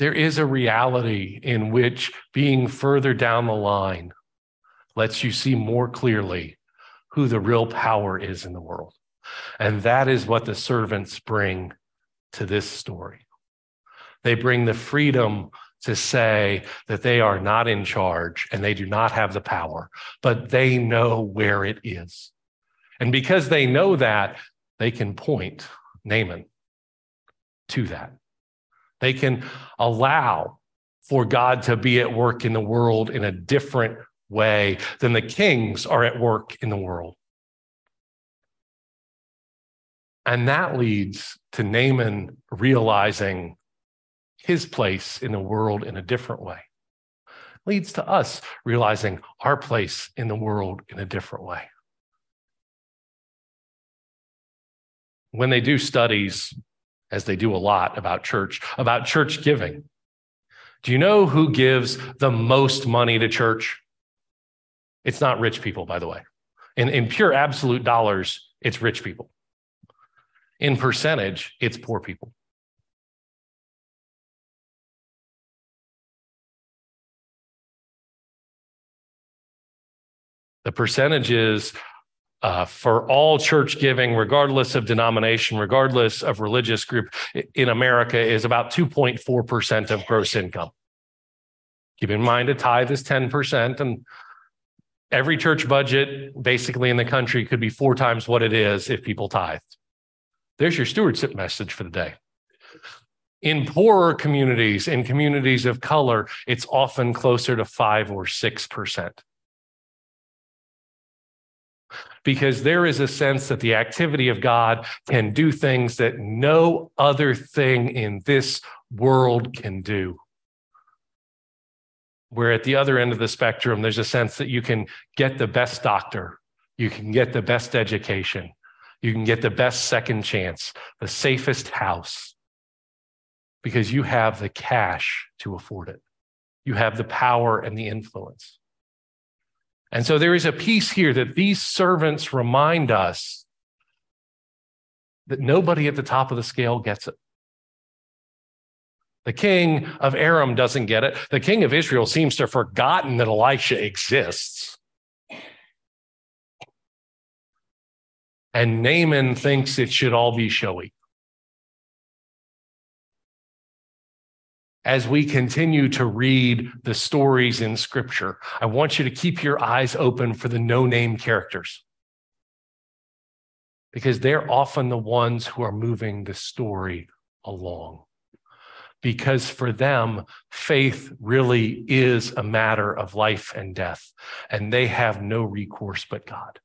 there 0.02 0.12
is 0.12 0.40
a 0.40 0.46
reality 0.48 1.40
in 1.44 1.70
which 1.70 2.12
being 2.34 2.68
further 2.68 3.14
down 3.14 3.46
the 3.46 3.54
line 3.54 4.12
lets 4.96 5.24
you 5.24 5.32
see 5.32 5.54
more 5.54 5.88
clearly 5.88 6.58
who 7.12 7.28
the 7.28 7.40
real 7.40 7.68
power 7.68 8.18
is 8.18 8.44
in 8.44 8.52
the 8.52 8.60
world. 8.60 8.96
And 9.60 9.84
that 9.84 10.08
is 10.08 10.26
what 10.26 10.46
the 10.46 10.56
servants 10.56 11.20
bring 11.20 11.74
to 12.34 12.48
this 12.48 12.68
story. 12.68 13.28
They 14.24 14.34
bring 14.34 14.66
the 14.66 14.74
freedom 14.74 15.52
to 15.84 15.96
say 15.96 16.64
that 16.88 17.04
they 17.04 17.22
are 17.22 17.40
not 17.40 17.68
in 17.68 17.86
charge 17.86 18.50
and 18.52 18.64
they 18.64 18.74
do 18.74 18.88
not 18.88 19.12
have 19.12 19.36
the 19.36 19.40
power, 19.40 19.92
but 20.24 20.50
they 20.50 20.80
know 20.80 21.22
where 21.22 21.64
it 21.64 21.78
is. 21.84 22.32
And 23.00 23.12
because 23.12 23.50
they 23.50 23.68
know 23.68 23.96
that, 23.98 24.40
they 24.80 24.90
can 24.90 25.14
point 25.14 25.68
Naaman 26.04 26.46
to 27.68 27.86
that. 27.86 28.14
They 29.02 29.14
can 29.14 29.44
allow 29.80 30.60
for 31.02 31.26
God 31.26 31.64
to 31.64 31.76
be 31.76 32.00
at 32.00 32.14
work 32.14 32.46
in 32.46 32.54
the 32.54 32.62
world 32.62 33.10
in 33.10 33.24
a 33.24 33.32
different 33.32 33.98
way 34.30 34.78
than 35.00 35.14
the 35.14 35.22
kings 35.22 35.86
are 35.86 36.06
at 36.06 36.20
work 36.20 36.56
in 36.62 36.70
the 36.70 36.78
world. 36.78 37.16
And 40.26 40.48
that 40.48 40.78
leads 40.78 41.38
to 41.54 41.64
Naaman 41.64 42.38
realizing 42.52 43.58
his 44.38 44.66
place 44.66 45.22
in 45.22 45.32
the 45.32 45.40
world 45.40 45.84
in 45.84 45.98
a 45.98 46.02
different 46.02 46.42
way. 46.42 46.60
Leads 47.66 47.94
to 47.94 48.08
us 48.08 48.42
realizing 48.64 49.20
our 49.40 49.58
place 49.58 50.12
in 50.16 50.28
the 50.28 50.36
world 50.36 50.82
in 50.90 51.00
a 51.00 51.06
different 51.06 51.46
way. 51.46 51.64
When 55.32 55.50
they 55.50 55.62
do 55.62 55.78
studies, 55.78 56.54
as 57.12 57.26
they 57.26 57.36
do 57.36 57.56
a 57.56 57.58
lot 57.58 57.98
about 57.98 58.24
church, 58.24 58.62
about 58.78 59.06
church 59.06 59.44
giving, 59.44 59.84
do 60.84 60.92
you 60.92 60.98
know 60.98 61.28
who 61.28 61.52
gives 61.52 61.98
the 62.18 62.32
most 62.32 62.88
money 62.88 63.20
to 63.20 63.28
church? 63.28 63.82
It's 65.04 65.22
not 65.22 65.40
rich 65.40 65.62
people, 65.62 65.86
by 65.86 66.00
the 66.00 66.08
way. 66.08 66.22
In, 66.78 66.90
in 66.90 67.08
pure 67.08 67.34
absolute 67.34 67.84
dollars, 67.84 68.50
it's 68.62 68.82
rich 68.82 69.04
people. 69.04 69.30
In 70.60 70.78
percentage, 70.78 71.56
it's 71.60 71.78
poor 71.78 72.00
people. 72.00 72.34
The 80.64 80.72
percentages 80.72 81.74
uh, 82.42 82.66
for 82.66 83.10
all 83.10 83.38
church 83.38 83.80
giving, 83.80 84.16
regardless 84.16 84.76
of 84.76 84.86
denomination, 84.86 85.58
regardless 85.58 86.24
of 86.24 86.40
religious 86.40 86.86
group 86.86 87.14
in 87.54 87.70
America, 87.70 88.20
is 88.20 88.46
about 88.46 88.72
2.4% 88.72 89.92
of 89.92 90.06
gross 90.06 90.36
income. 90.36 90.72
Keep 92.00 92.10
in 92.10 92.22
mind, 92.22 92.50
a 92.50 92.56
tithe 92.56 92.90
is 92.90 93.04
10%, 93.04 93.80
and 93.80 94.06
every 95.12 95.38
church 95.38 95.68
budget 95.68 96.42
basically 96.42 96.90
in 96.90 96.98
the 96.98 97.06
country 97.06 97.46
could 97.46 97.60
be 97.60 97.70
four 97.70 97.94
times 97.94 98.28
what 98.28 98.42
it 98.42 98.54
is 98.54 98.90
if 98.90 99.04
people 99.04 99.30
tithed. 99.30 99.78
There's 100.58 100.78
your 100.78 100.88
stewardship 100.88 101.36
message 101.36 101.74
for 101.74 101.84
the 101.84 101.90
day. 101.90 102.14
In 103.42 103.66
poorer 103.66 104.14
communities, 104.14 104.88
in 104.88 105.04
communities 105.04 105.66
of 105.66 105.82
color, 105.82 106.28
it's 106.48 106.66
often 106.72 107.14
closer 107.14 107.56
to 107.56 107.66
five 107.66 108.12
or 108.12 108.26
6%. 108.26 109.12
Because 112.24 112.64
there 112.64 112.86
is 112.86 113.00
a 113.00 113.08
sense 113.08 113.48
that 113.48 113.60
the 113.60 113.76
activity 113.76 114.30
of 114.30 114.42
God 114.42 114.86
can 115.10 115.34
do 115.34 115.52
things 115.52 115.98
that 115.98 116.20
no 116.20 116.92
other 116.98 117.34
thing 117.34 117.90
in 117.90 118.22
this 118.26 118.62
world 118.92 119.56
can 119.56 119.82
do. 119.82 120.18
Where 122.30 122.52
at 122.52 122.64
the 122.64 122.76
other 122.76 122.98
end 122.98 123.12
of 123.12 123.20
the 123.20 123.28
spectrum, 123.28 123.82
there's 123.82 123.98
a 123.98 124.04
sense 124.04 124.38
that 124.38 124.48
you 124.48 124.62
can 124.62 124.88
get 125.18 125.38
the 125.38 125.48
best 125.48 125.84
doctor, 125.84 126.40
you 126.78 126.90
can 126.90 127.12
get 127.12 127.34
the 127.34 127.42
best 127.42 127.76
education, 127.76 128.52
you 129.02 129.12
can 129.12 129.24
get 129.24 129.42
the 129.42 129.50
best 129.50 129.86
second 129.86 130.24
chance, 130.24 130.74
the 131.00 131.08
safest 131.08 131.70
house, 131.70 132.36
because 133.64 133.92
you 133.92 134.04
have 134.04 134.40
the 134.40 134.50
cash 134.50 135.28
to 135.40 135.56
afford 135.56 135.90
it. 135.90 136.02
You 136.64 136.76
have 136.76 136.96
the 136.96 137.04
power 137.04 137.60
and 137.60 137.78
the 137.78 137.88
influence. 137.88 138.60
And 139.92 140.06
so 140.06 140.18
there 140.18 140.34
is 140.34 140.46
a 140.46 140.52
piece 140.52 140.92
here 140.92 141.14
that 141.14 141.36
these 141.36 141.62
servants 141.62 142.34
remind 142.34 142.92
us 142.92 143.46
that 145.28 145.40
nobody 145.40 145.88
at 145.88 145.96
the 145.96 146.04
top 146.04 146.32
of 146.32 146.38
the 146.38 146.44
scale 146.44 146.80
gets 146.80 147.08
it. 147.08 147.16
The 149.26 149.34
king 149.34 149.86
of 150.00 150.16
Aram 150.16 150.56
doesn't 150.56 150.88
get 150.88 151.04
it. 151.04 151.16
The 151.30 151.40
king 151.40 151.64
of 151.64 151.74
Israel 151.74 152.06
seems 152.06 152.36
to 152.38 152.44
have 152.44 152.52
forgotten 152.52 153.18
that 153.18 153.28
Elisha 153.28 153.84
exists. 153.84 154.78
And 158.54 158.82
Naaman 158.82 159.36
thinks 159.36 159.78
it 159.78 159.92
should 159.92 160.14
all 160.14 160.36
be 160.36 160.50
showy. 160.50 160.94
As 164.84 165.08
we 165.08 165.26
continue 165.26 165.90
to 165.90 166.06
read 166.06 166.70
the 166.84 166.96
stories 166.96 167.62
in 167.62 167.78
scripture, 167.78 168.38
I 168.60 168.66
want 168.66 168.98
you 168.98 169.06
to 169.06 169.12
keep 169.12 169.44
your 169.44 169.64
eyes 169.64 169.96
open 169.96 170.34
for 170.34 170.48
the 170.48 170.60
no 170.60 170.88
name 170.88 171.18
characters 171.18 171.84
because 173.92 174.20
they're 174.20 174.50
often 174.50 174.90
the 174.90 174.98
ones 174.98 175.48
who 175.48 175.64
are 175.64 175.72
moving 175.72 176.24
the 176.24 176.34
story 176.34 177.10
along. 177.44 178.04
Because 179.02 179.50
for 179.50 179.72
them, 179.72 180.26
faith 180.52 181.12
really 181.20 181.84
is 181.88 182.32
a 182.34 182.44
matter 182.44 182.96
of 182.96 183.16
life 183.16 183.52
and 183.56 183.76
death, 183.76 184.14
and 184.50 184.72
they 184.72 184.88
have 184.88 185.22
no 185.22 185.44
recourse 185.44 186.06
but 186.10 186.26
God. 186.26 186.60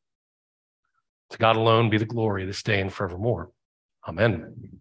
To 1.30 1.38
God 1.38 1.56
alone 1.56 1.90
be 1.90 1.98
the 1.98 2.04
glory 2.04 2.44
this 2.44 2.62
day 2.62 2.80
and 2.80 2.92
forevermore. 2.92 3.50
Amen. 4.06 4.80